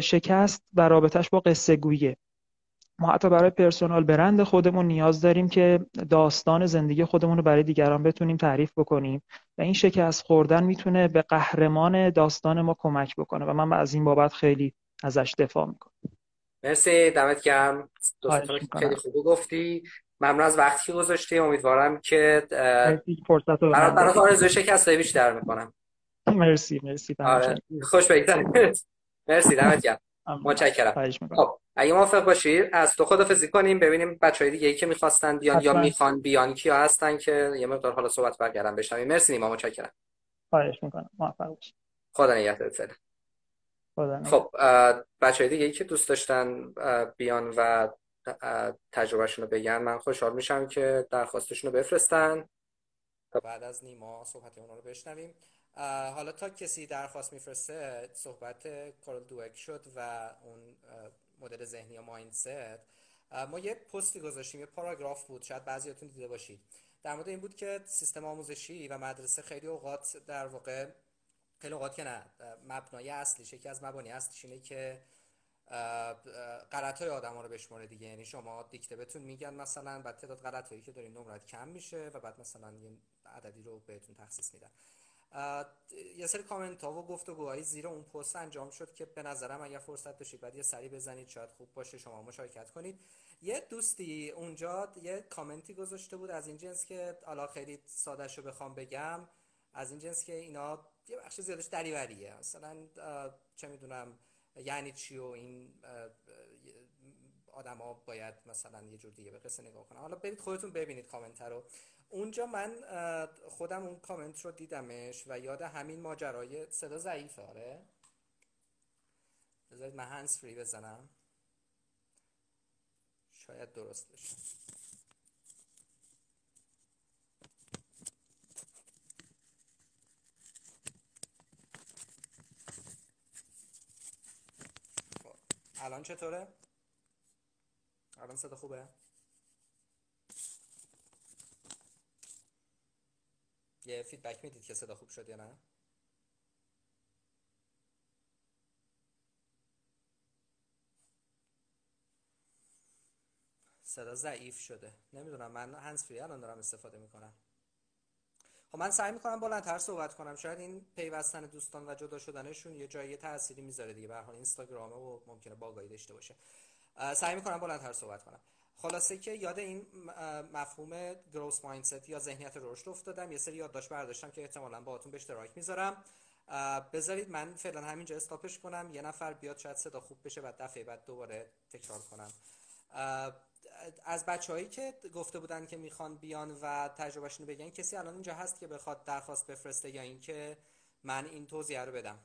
[0.00, 2.16] شکست و رابطش با قصه گوییه
[2.98, 8.02] ما حتی برای پرسونال برند خودمون نیاز داریم که داستان زندگی خودمون رو برای دیگران
[8.02, 9.22] بتونیم تعریف بکنیم.
[9.58, 14.04] و این شکست خوردن می‌تونه به قهرمان داستان ما کمک بکنه و من از این
[14.04, 15.92] بابت خیلی ازش دفاع می‌کنم.
[16.64, 17.10] مرسی.
[17.10, 17.90] دمت گرم.
[18.78, 19.82] خیلی خوب گفتی.
[20.20, 21.38] ممنون از وقتی گذاشتی.
[21.38, 22.46] امیدوارم که
[23.26, 25.72] فرصت رو برای آرزوی شکست بیشتر می‌کنم.
[26.26, 27.16] مرسی مرسی.
[27.18, 27.54] آره.
[27.82, 28.52] خوش بگذاریم
[29.28, 29.56] مرسی.
[29.56, 29.98] دمت گرم.
[30.26, 31.12] متشکرم.
[31.36, 35.38] خب اگه موافق باشید از تو خدافظی کنیم ببینیم بچه های دیگه ای که می‌خواستن
[35.38, 39.08] بیان یا می‌خوان بیان کیا هستن که یه مقدار حالا صحبت برگردم بشنویم.
[39.08, 39.92] مرسی نیما متشکرم.
[40.50, 41.10] خواهش می‌کنم.
[41.18, 41.74] موفق باشید.
[42.12, 42.94] خدا نگهدار فعلا.
[44.24, 44.50] خب
[45.20, 46.74] بچه های دیگه ای که دوست داشتن
[47.16, 47.88] بیان و
[48.92, 52.48] تجربهشون رو بگن من خوشحال میشم که درخواستشون رو بفرستن.
[53.42, 55.34] بعد از نیما صحبت اونا رو بشنویم.
[55.76, 58.68] حالا تا کسی درخواست میفرسته صحبت
[59.00, 60.76] کارل دوک شد و اون
[61.38, 62.48] مدل ذهنی یا مایندست.
[63.50, 66.60] ما یه پستی گذاشتیم یه پاراگراف بود شاید بعضیاتون دیده باشید.
[67.02, 70.90] در مورد این بود که سیستم آموزشی و مدرسه خیلی اوقات در واقع
[71.58, 72.26] خیلی اوقات که نه
[72.68, 75.02] مبنای اصلیش یکی از مبانی اصلیش اینه که
[76.72, 78.06] غلط های آدم ها رو بشماره دیگه.
[78.06, 82.10] یعنی شما دیکته بهتون میگن مثلا بعد تعداد غلط هایی که دارین نمرات کم میشه
[82.14, 82.90] و بعد مثلا یه
[83.26, 84.70] عددی رو بهتون تخصیص میدن.
[86.16, 89.78] یه سری کامنت ها و گفتگوهای زیر اون پست انجام شد که به نظرم اگر
[89.78, 93.00] فرصت داشتید بعد یه سری بزنید شاید خوب باشه شما مشارکت کنید.
[93.42, 98.42] یه دوستی اونجا یه کامنتی گذاشته بود از این جنس که حالا خیلی ساده شو
[98.42, 99.28] بخوام بگم.
[99.72, 102.36] از این جنس که اینا یه بخش زیادش دریوریه.
[102.38, 102.88] مثلا
[103.56, 104.18] چه می‌دونم
[104.56, 105.74] یعنی چی و این
[107.52, 109.98] آدما باید مثلا یه جور دیگه به قصه نگاه کنن.
[109.98, 111.64] حالا برید خودتون ببینید کامنت رو.
[112.08, 112.82] اونجا من
[113.48, 117.82] خودم اون کامنت رو دیدمش و یاد همین ماجرای صدا ضعیفه آره
[119.70, 121.08] بذارید من هنس فری بزنم
[123.32, 124.36] شاید درست بشه
[135.22, 135.36] خب،
[135.76, 136.48] الان چطوره؟
[138.18, 138.88] الان صدا خوبه؟
[143.86, 145.56] یه فیدبک می‌دید که صدا خوب شد یا نه؟
[153.82, 154.92] صدا ضعیف شده.
[155.12, 157.34] نمی‌دونم من هنس فری الان دارم استفاده می‌کنم.
[158.72, 160.36] خب من سعی می‌کنم بلندتر صحبت کنم.
[160.36, 164.08] شاید این پیوستن دوستان و جدا شدنشون یه جایی تأثیری می‌ذاره دیگه.
[164.08, 166.36] به حال اینستاگرامه و ممکنه باگایی داشته باشه.
[167.16, 168.40] سعی می‌کنم بلندتر صحبت کنم.
[168.76, 169.86] خلاصه که یاد این
[170.52, 173.32] مفهوم گروس مایندست یا ذهنیت رشد افتادم.
[173.32, 176.04] یه سری یادداشت برداشتم که احتمالاً باهاتون به اشتراک می‌ذارم.
[176.92, 178.90] بذارید من فعلا همینجا استاپش کنم.
[178.92, 182.32] یه نفر بیاد شاید صدا خوب بشه بعد دفعه بعد دوباره تکرار کنم.
[184.04, 188.60] از بچههایی که گفته بودن که می‌خوان بیان و تجربهشون بگن کسی الان اینجا هست
[188.60, 190.58] که بخواد درخواست بفرسته یا اینکه
[191.04, 192.18] من این توضیح رو بدم؟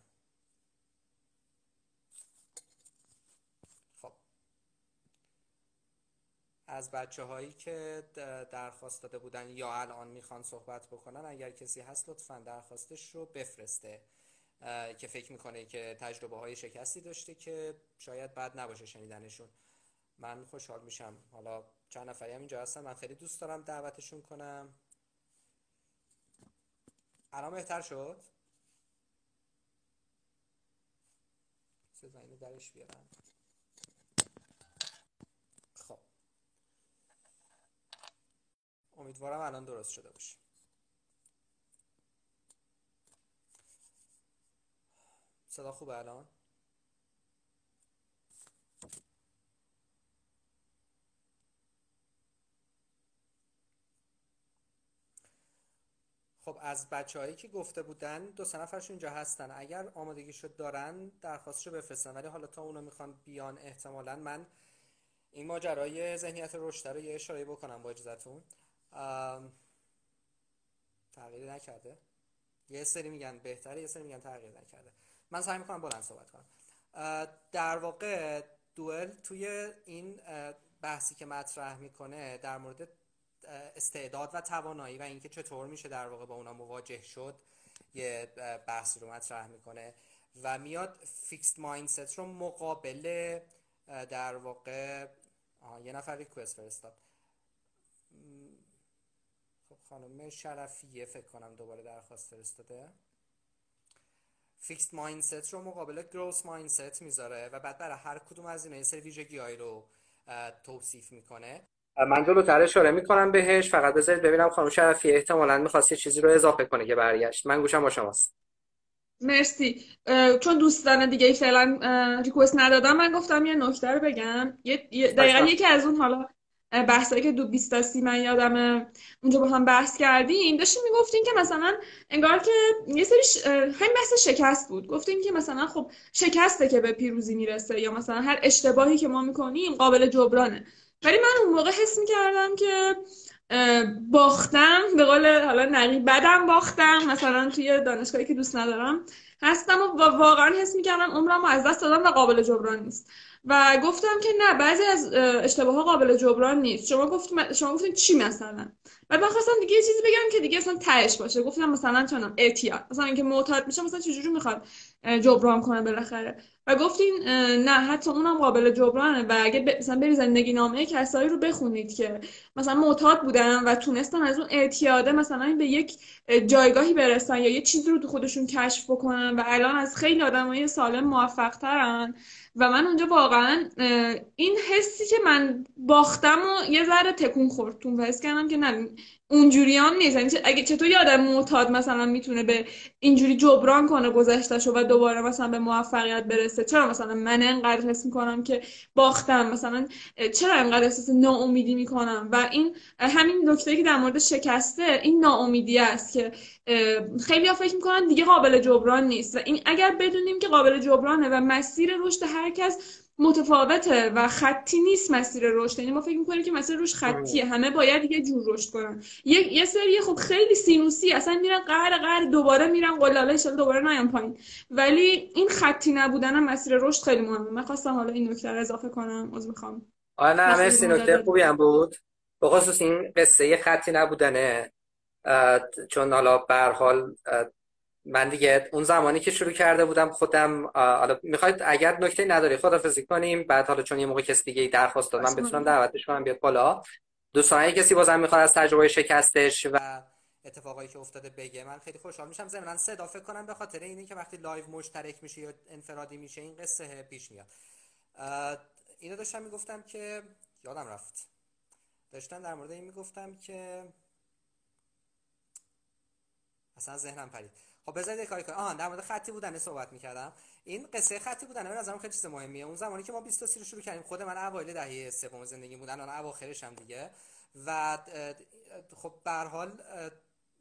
[6.71, 8.03] از بچه هایی که
[8.51, 14.01] درخواست داده بودن یا الان می‌خوان صحبت بکنن اگر کسی هست لطفا درخواستش رو بفرسته.
[14.97, 19.49] که فکر می‌کنه که تجربه های شکستی داشته که شاید بد نباشه شنیدنشون.
[20.17, 21.17] من خوشحال میشم.
[21.31, 22.81] حالا چند نفری هم اینجا هستن.
[22.81, 24.75] من خیلی دوست دارم دعوتشون کنم.
[27.34, 28.23] الان بهتر شد؟
[32.03, 33.10] اینو درش بیارم
[35.75, 35.99] خب
[39.02, 40.38] امیدوارم الان درست شده باشه.
[45.48, 46.28] صدا خوبه الان؟
[56.46, 59.52] خب از بچههایی که گفته بودن دو سه نفرشون اینجا هستن.
[59.52, 59.88] اگر
[60.32, 62.14] شد دارن درخواستشو بفرستن.
[62.14, 64.46] ولی حالا تا اونا می‌خوان بیان احتمالا من
[65.32, 68.44] این ماجرای ذهنیت رشد رو یه اشاره بکنم با اجازهتون.
[71.12, 71.97] تغییر نکرده.
[72.69, 74.91] یه سری میگن بهتره یه سری میگن تغییر نکرده.
[75.32, 76.45] من سعی می‌کنم بلند صحبت کنم.
[77.51, 78.43] در واقع
[78.75, 80.21] دوئل توی این
[80.82, 82.88] بحثی که مطرح می‌کنه در مورد
[83.75, 87.36] استعداد و توانایی و اینکه چطور میشه در واقع با اونا مواجه شد
[87.93, 88.34] یه
[88.67, 89.93] بحث رو مطرح می‌کنه
[90.43, 93.39] و میاد fixed mindset رو مقابل
[93.88, 95.08] در واقع
[95.84, 96.93] یه نفر request فرستاد.
[99.91, 102.88] خانم شرفی فکر کنم دوباره درخواست فرستاده.
[104.60, 108.84] fixed mindset رو مقابل growth mindset می‌ذاره و بعد برای هر کدوم از اینا یه
[108.84, 109.88] سری ویژگی رو
[110.63, 111.62] توصیف می‌کنه.
[112.08, 113.69] من جلوتر اشاره می‌کنم بهش.
[113.69, 117.45] فقط بذارید ببینم خانم شرفی احتمالا می‌خواست یه چیزی رو اضافه کنه که برگشت.
[117.45, 118.36] من گوشم با شماست.
[119.21, 119.86] مرسی.
[120.41, 121.80] چون دوستان دیگه فعلا
[122.25, 124.58] ریکوست ندادم من گفتم یه نکته رو بگم.
[125.17, 126.27] دقیقا یکی از اون حالا
[126.71, 128.86] بحثایی که دو بیست تا من یادم
[129.23, 130.57] اونجا با هم بحث کردیم.
[130.57, 131.73] داشتیم می‌گفتیم که مثلا
[132.10, 132.51] انگار که
[132.88, 134.88] یه سری همین بحث شکست بود.
[134.88, 139.21] گفتیم که مثلا خب شکسته که به پیروزی می‌رسه یا مثلا هر اشتباهی که ما
[139.21, 140.65] می‌کنیم قابل جبرانه.
[141.03, 142.95] ولی من اون موقع حس می‌کردم که
[144.12, 146.99] باختم به قول حالا نقی بدم باختم.
[147.07, 149.05] مثلا توی دانشگاهی که دوست ندارم
[149.41, 153.12] هستم و واقعا حس می‌کردم عمرم از دست دادم و قابل جبران نیست.
[153.45, 156.88] و گفتم که نه بعضی از اشتباه ها قابل جبران نیست.
[156.88, 158.71] شما گفت شما گفتین چی مثلا؟
[159.10, 161.43] بعد من خواستم دیگه یه چیزی بگم که دیگه اصلا تهش باشه.
[161.43, 162.86] گفتم مثلا چونم اعتیاد.
[162.91, 164.67] مثلا اینکه معتاد میشه مثلا چجوری می‌خواد
[165.21, 167.13] جبران کنه بالاخره؟ و گفتین
[167.65, 169.21] نه حتی اونم قابل جبرانه.
[169.21, 172.21] و اگه مثلا بری زندگی نامه کسایی رو بخونید که
[172.56, 175.97] مثلا معتاد بودن و تونستن از اون اعتیاده مثلا به یک
[176.47, 180.67] جایگاهی برسن یا یه چیزی رو تو خودشون کشف بکنن و الان از خیلی آدمای
[180.67, 182.15] سالم موفق ترن
[182.56, 183.70] و من اونجا واقعا
[184.36, 188.90] این حسی که من باختم و یه ذره تکون خورد تو حس کردم که نه
[189.28, 190.16] اونجوری هم نیست.
[190.16, 192.66] یعنی اگه چطور یه آدم معتاد مثلا می‌تونه به
[193.00, 198.06] اینجوری جبران کنه گذشتهشو و دوباره مثلا به موفقیت برسه؟ چرا مثلا من انقدر حس
[198.06, 198.62] می‌کنم که
[198.96, 199.86] باختم؟ مثلا
[200.34, 205.80] چرا انقدر احساس ناامیدی می‌کنم؟ و این همین نکته که در مورد شکسته این ناامیدی
[205.80, 206.32] است که
[207.26, 209.36] خیلی ها فکر می‌کنن دیگه قابل جبران نیست.
[209.36, 214.82] و این اگر بدونیم که قابل جبرانه و مسیر رشد هر کس متفاوته و خطی
[214.82, 215.80] نیست مسیر رشد.
[215.80, 217.45] یعنی ما فکر می‌کنیم که مسیر رشد خطیه.
[217.45, 219.04] همه باید یه جور رشد کنن.
[219.26, 223.89] یه یه سری خب خیلی سینوسی اصلا میرن قهر قهر دوباره میرن قلاله شده دوباره
[223.91, 224.38] نیام پایین.
[224.69, 227.52] ولی این خطی نبودن مسیر رشد خیلی مهمه.
[227.52, 229.34] من خواستم حالا این نکته رو اضافه کنم.
[229.36, 229.86] از می‌خوام.
[230.17, 231.95] آره نه مرسی نکته خوبی هم بود.
[232.41, 234.71] به خصوص این قصه خطی نبودنه.
[235.89, 237.15] چون حالا به حال
[238.05, 243.05] من دیگه اون زمانی که شروع کرده بودم خودم حالا می‌خواید اگر نکته نداری خدافظی
[243.05, 243.43] کنیم.
[243.43, 246.81] بعد حالا چون یه موقع کسی دیگه درخواست داد من بتونم دعوتش کنم بیاد بالا.
[247.34, 250.01] دوستان کسی بازم می‌خواد از تجربه شکستش و
[250.45, 252.47] اتفاقایی که افتاده بگه من خیلی خوشحال میشم.
[252.47, 256.41] ضمن سه فکر کنم به خاطر اینی که وقتی لایو مشترک میشه یا انفرادی میشه
[256.41, 257.47] این قصه پیش میاد.
[258.99, 260.21] اینو داشتم می‌گفتم که
[260.63, 261.27] یادم رفت.
[262.12, 263.84] داشتم در مورد این می‌گفتم که
[266.77, 267.51] اصلا ذهنم پرید.
[267.86, 268.55] خب بذارید کاری کنم.
[268.55, 270.34] آها در مورد خطی بودن صحبت می‌کردم.
[270.63, 272.65] این قصه خطی بودن به نظرم خیلی چیز مهمیه.
[272.65, 275.75] اون زمانی که ما 20 تا رو شروع کردیم خود من اوایل دهه سوم زندگی
[275.75, 277.10] بودن الان اواخرش هم دیگه.
[277.65, 277.97] و
[278.95, 279.81] خب به حال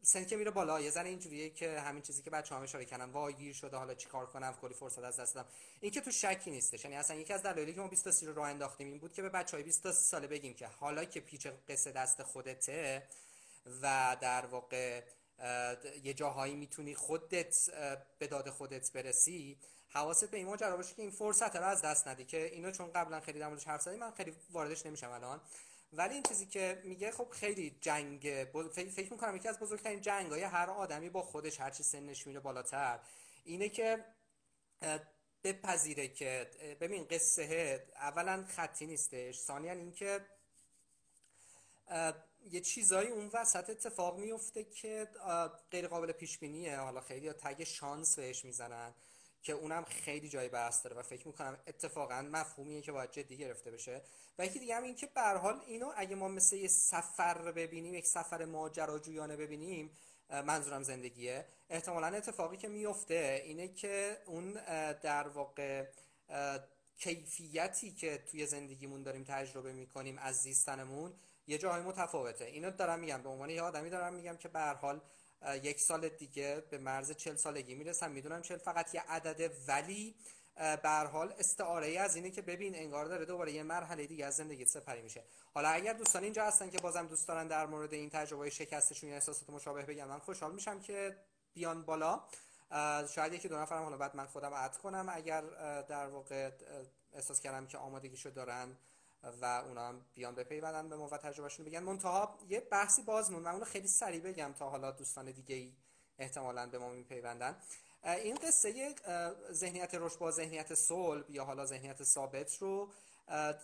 [0.03, 3.35] سن که میره بالا یه ذره اینجوریه که همین چیزی که بچه‌ها اشاره کردن وای
[3.35, 5.49] گیر شده حالا چیکار کنم کلی فرصت از دست دادم.
[5.81, 6.85] این که تو شکی نیستش.
[6.85, 9.23] یعنی اصلا یکی از دلایلی که ما 20 تا رو راه انداختیم این بود که
[9.23, 13.07] به بچهای 20 تا ساله بگیم که حالا که پیچ قصه دست خودته
[13.83, 15.03] و در واقع
[16.03, 17.71] یه جاهایی می‌تونی خودت
[18.19, 19.59] به داد خودت برسی.
[19.89, 22.93] حواست به این ماجرا باشه که این فرصت رو از دست ندی که اینو چون
[22.93, 25.41] قبلا خیلی در موردش حرف زدیم من خیلی واردش نمیشم الان.
[25.93, 30.43] ولی این چیزی که میگه خب خیلی جنگ فکر می‌کنم یکی از بزرگترین جنگ های
[30.43, 33.01] هر آدمی با خودش هر چی سنش میره بالاتر
[33.45, 34.05] اینه که
[35.45, 36.51] بپذیره که
[36.81, 39.39] ببین قصه اولا خطی نیستش.
[39.39, 40.27] ثانیا اینکه
[42.51, 45.09] یه چیزایی اون وسط اتفاق میفته که
[45.71, 48.95] غیر قابل پیش بینیه حالا خیلی تگ شانس بهش می‌زنن
[49.43, 53.71] که اونم خیلی جای بحث داره و فکر می‌کنم اتفاقا مفهومیه که باید جدی گرفته
[53.71, 54.03] بشه.
[54.39, 57.95] و یکی دیگه هم این که به حال اینو اگه ما مثل یه سفر ببینیم
[57.95, 59.91] یک سفر ماجراجویانه ببینیم
[60.31, 61.47] منظورم زندگیه.
[61.71, 64.53] احتمالا اتفاقی که میفته اینه که اون
[64.93, 65.87] در واقع
[66.99, 71.15] کیفیتی که توی زندگیمون داریم تجربه می‌کنیم از زیستنمون
[71.51, 72.45] یه جاهای متفاوته.
[72.45, 73.23] اینو دارم میگم.
[73.23, 75.01] به عنوان یه آدمی دارم میگم که به حال
[75.63, 78.11] یک سال دیگه به مرز چل سالگی می‌رسم.
[78.11, 80.15] می‌دونم چل فقط یه عدده ولی
[80.83, 84.37] به حال استعاره ای از اینه که ببین انگار داره دوباره یه مرحله دیگه از
[84.37, 85.25] زندگی سپری میشه.
[85.55, 89.15] حالا اگر دوستان اینجا هستن که بازم دوست دارن در مورد این تجربه شکستشون یا
[89.15, 91.17] احساسات مشابه بگم من خوشحال میشم که
[91.55, 92.21] بیان بالا.
[93.15, 95.09] شاید یکی دو نفرم حالا بعد من خودم عد کنم.
[95.13, 95.41] اگر
[95.83, 96.51] در واقع
[97.13, 98.77] احساس کردم که آمادگیشو دارن
[99.23, 101.79] و اونا هم بیان بپیوندن به ما و تجربهشون بگن.
[101.79, 105.73] منتها یه بحثی باز مون من اونو خیلی سریع بگم تا حالا دوستان دیگه ای
[106.19, 107.57] احتمالا به ما میپیوندن.
[108.05, 108.95] این قصه
[109.53, 112.91] ذهنیت رشد با ذهنیت صلب یا حالا ذهنیت ثابت رو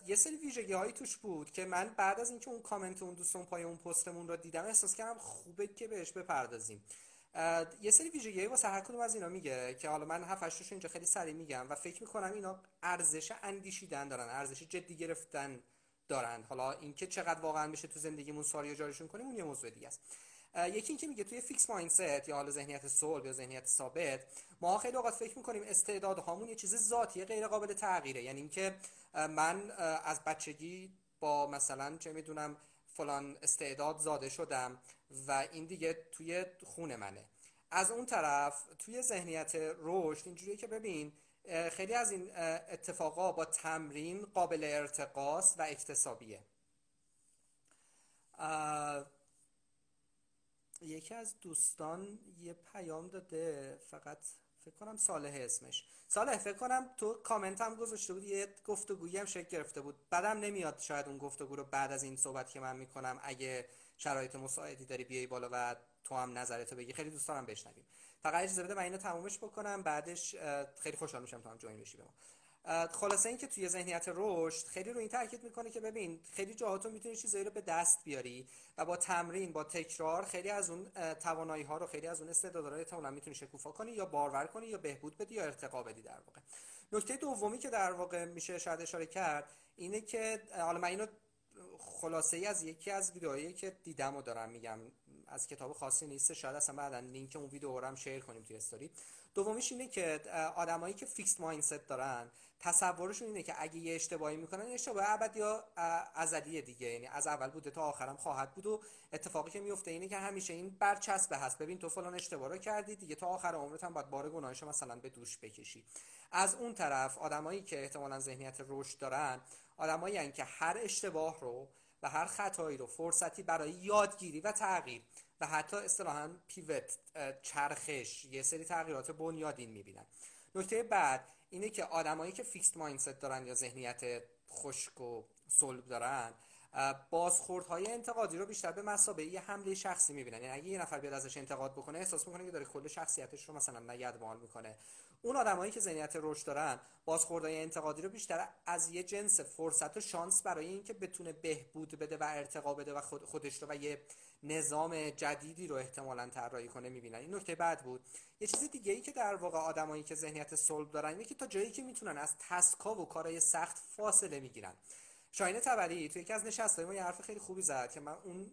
[0.07, 3.45] یه سری ویژگی هایی توش بود که من بعد از اینکه اون کامنت اون دوستمون
[3.45, 6.83] پای اون پستمون رو دیدم احساس کردم خوبه که بهش بپردازیم.
[7.81, 10.89] یه سری ویژگی واسه هر کدوم از اینا میگه که حالا من هفت هشتش اینجا
[10.89, 15.59] خیلی سریع میگم و فکر می‌کنم اینا ارزش اندیشیدن دارن ارزش جدی گرفتن
[16.07, 16.43] دارن.
[16.43, 20.01] حالا اینکه چقدر واقعا میشه تو زندگیمون ساری جاریشون کنیم اون یه موضوع دیگه است.
[20.57, 24.19] یکی اینکه میگه توی fixed mindset یا حالا ذهنیت صلب یا ذهنیت ثابت
[24.61, 28.23] ما خیلی اوقات فکر می‌کنیم استعدادهامون یه چیز ذاتی غیر قابل تغییره.
[28.23, 28.75] یعنی اینکه
[29.13, 29.71] من
[30.03, 32.57] از بچگی با مثلا چه می‌دونم
[32.97, 34.79] فلان استعداد زاده شدم
[35.27, 37.25] و این دیگه توی خون منه.
[37.71, 41.13] از اون طرف توی ذهنیت رشد اینجوریه که ببین
[41.71, 42.37] خیلی از این
[42.69, 46.39] اتفاقا با تمرین قابل ارتقاس و اکتسابیه.
[50.81, 54.17] یکی از دوستان یه پیام داده فقط
[54.67, 55.85] فکر کنم صالح اسمش.
[56.07, 59.95] صالح فکر کنم تو کامنت هم گذاشته بود یه گفتگویی هم شکل گرفته بود.
[60.09, 64.35] بعدم نمیاد شاید اون گفتگو رو بعد از این صحبت که من می‌کنم اگه شرایط
[64.35, 66.93] مساعدی داری بیای بالا و تو هم نظرتو بگی.
[66.93, 67.85] خیلی دوست دارم بشنویم.
[68.23, 70.35] فقط اجازه بده من اینو تمومش بکنم بعدش
[70.79, 72.13] خیلی خوشحال میشم تو هم جوین بشی به ما.
[72.91, 76.89] خلاصه اینکه توی ذهنیت رشد خیلی رو این تاکید می‌کنه که ببین خیلی جاها تو
[76.89, 78.47] می‌تونی چیزایی رو به دست بیاری
[78.77, 82.99] و با تمرین با تکرار خیلی از اون توانایی ها رو خیلی از اون استعدادها
[82.99, 86.41] رو می‌تونی شکوفا کنی یا بارور کنی یا بهبود بدی یا ارتقا بدی در واقع.
[86.91, 91.07] نکته دومی که در واقع میشه شاید اشاره کرد اینه که حالا من اینو
[91.79, 94.79] خلاصه ای از یکی از ویدئوهایی که دیدم و دارم میگم
[95.27, 98.55] از کتاب خاصی نیست شاید اصلا بعدا لینک اون ویدیو رو هم share کنیم توی
[98.55, 98.91] استوری.
[99.37, 100.21] دومیش اینه که
[100.55, 105.63] آدمایی که fixed mindset دارن تصورشون اینه که اگه یه اشتباهی می‌کنن اشتباه ابدی یا
[106.15, 106.87] ازلی دیگه.
[106.87, 108.81] یعنی از اول بوده تا آخرم خواهد بود و
[109.13, 111.57] اتفاقی که میفته اینه که همیشه این برچسبه هست.
[111.57, 114.95] ببین تو فلان اشتباه رو کردی دیگه تا آخر عمرت هم باید بار گناهش مثلا
[114.95, 115.83] به دوش بکشی.
[116.31, 119.41] از اون طرف آدمایی که احتمالا ذهنیت رشد دارن
[119.77, 121.67] آدمایی که هر اشتباه رو
[122.03, 125.01] و هر خطایی رو فرصتی برای یادگیری و تغییر
[125.41, 126.97] و حتی اصطلاحا پیوت
[127.41, 130.05] چرخش یه سری تغییرات بنیادین می‌بینن.
[130.55, 136.33] نکته بعد اینه که آدمایی که فیکست مایندست دارن یا ذهنیت خشک و صلب دارن
[137.09, 140.43] بازخوردهای انتقادی رو بیشتر به مسابقه یه حمله شخصی می‌بینن.
[140.43, 143.55] یعنی اگه یه نفر بیاد ازش انتقاد بکنه احساس می‌کنه که داره کل شخصیتش رو
[143.55, 144.77] مثلا نگدمال می‌کنه.
[145.21, 150.01] اون آدمایی که ذهنیت رشد دارن بازخوردهای انتقادی رو بیشتر از یه جنس فرصت و
[150.01, 154.01] شانس برای اینکه بتونه بهبود بده و ارتقا بده و خودش رو و یه
[154.43, 157.19] نظام جدیدی رو احتمالا طراحی کنه می‌بینن.
[157.19, 158.01] این نکته بعد بود.
[158.39, 161.47] یه چیز دیگه ای که در واقع آدمایی که ذهنیت صلب دارن اینه که تا
[161.47, 164.73] جایی که می‌تونن از تسکا و کارهای سخت فاصله می‌گیرن.
[165.31, 168.51] شاهین تبری تو یکی از نشستهای ما یه حرف خیلی خوبی زد که من اون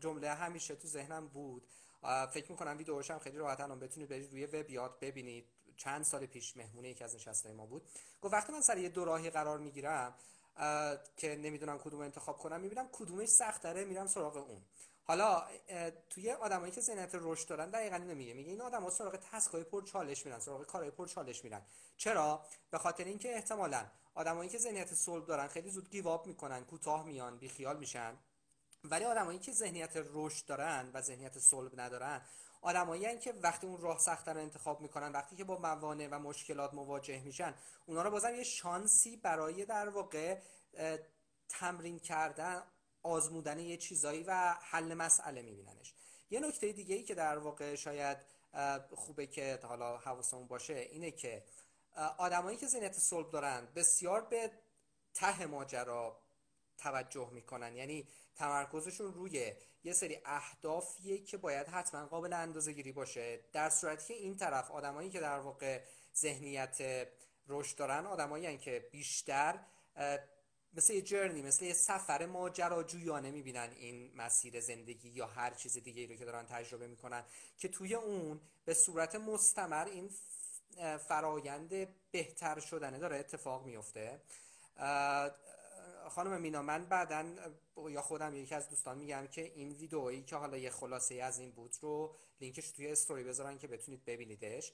[0.00, 1.68] جمله همیشه تو ذهنم بود.
[2.32, 5.48] فکر می‌کنم ویدیوش هم خیلی راحت الان بتونید برید روی وب یاد ببینید.
[5.76, 7.82] چند سال پیش مهمونه یکی از نشستهای ما بود.
[8.22, 10.14] گفت وقتی من سر یه دوراهی قرار می‌گیرم
[11.16, 14.62] که نمی‌دونم کدوم انتخاب کنم می‌بینم کدومش سخت داره میرم سراغ اون.
[15.04, 15.44] حالا
[16.10, 18.34] توی آدمایی که ذهنیت رشد دارن دقیقا اینو میگه.
[18.34, 21.62] میگه این آدما سراغ تسکای پر چالش میرن سراغ کارهای پر چالش میرن.
[21.96, 27.04] چرا؟ به خاطر اینکه احتمالا آدمایی که ذهنیت صلب دارن خیلی زود گیواب می‌کنن کوتاه
[27.04, 28.18] میان بیخیال میشن.
[28.84, 32.22] ولی آدمایی که ذهنیت رشد دارن و ذهنیت صلب ندارن
[32.62, 36.74] آدمایی که وقتی اون راه سخت رو انتخاب می‌کنن وقتی که با موانع و مشکلات
[36.74, 37.54] مواجه میشن
[37.86, 40.38] اونا رو بازم یه شانسی برای در واقع
[41.48, 42.62] تمرین کردن
[43.02, 45.94] آزمودن یه چیزایی و حل مسئله میبیننش.
[46.30, 48.18] یه نکته دیگه ای که در واقع شاید
[48.94, 51.44] خوبه که حالا حواسمون باشه اینه که
[52.18, 54.50] آدمایی که ذهنیت صلب دارن بسیار به
[55.14, 56.22] ته ماجرا
[56.78, 57.76] توجه می‌کنن.
[57.76, 59.52] یعنی تمرکزشون روی
[59.84, 63.40] یه سری اهدافیه که باید حتما قابل اندازه گیری باشه.
[63.52, 65.82] در صورتی که این طرف آدمایی که در واقع
[66.16, 67.08] ذهنیت
[67.48, 69.58] رشد دارن آدمایی که بیشتر
[70.74, 76.06] مثل یه جرنی مثل یه سفر ماجراجویانه می‌بینن این مسیر زندگی یا هر چیز دیگه
[76.06, 77.24] رو که دارن تجربه می‌کنن
[77.58, 80.10] که توی اون به صورت مستمر این
[81.08, 84.20] فرایند بهتر شدنه داره اتفاق میفته
[86.08, 87.24] خانم مینا من بعدا
[87.90, 91.50] یا خودم یکی از دوستان میگم که این ویدئویی که حالا یه خلاصه از این
[91.50, 94.72] بود رو لینکش توی استوری بذارن که بتونید ببینیدش.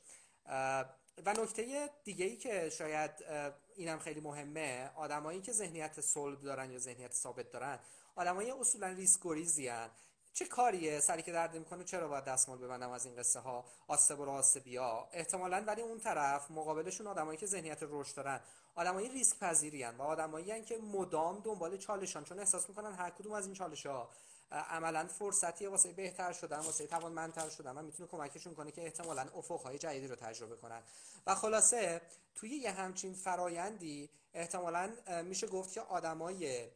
[1.26, 3.10] و نکته دیگه ای که شاید
[3.76, 7.78] اینم خیلی مهمه آدمایی که ذهنیت صلب دارن یا ذهنیت ثابت دارن
[8.16, 9.26] آدمایی اصولا ریسک
[10.32, 14.14] چه کاریه؟ سری که درد می‌کنه چرا باید دستمال ببندم از این قصه ها؟ آسه
[14.14, 18.40] و بیا احتمالا ولی اون طرف مقابلشون آدمایی که ذهنیت رشد دارن.
[18.74, 23.46] آدمایی ریسک پذیری و آدمایی که مدام دنبال چالشان چون احساس می‌کنن هر کدوم از
[23.46, 24.10] این چالش ها
[24.50, 29.78] عملا فرصتی واسه بهتر شدن واسه توانمندتر شدن و می‌تونه کمکشون کنه که احتمالا افقهای
[29.78, 30.82] جدیدی رو تجربه کنن.
[31.26, 32.00] و خلاصه
[32.34, 34.92] توی یه همچین فرایندی احتمالا
[35.24, 36.68] میشه گفت که آدمای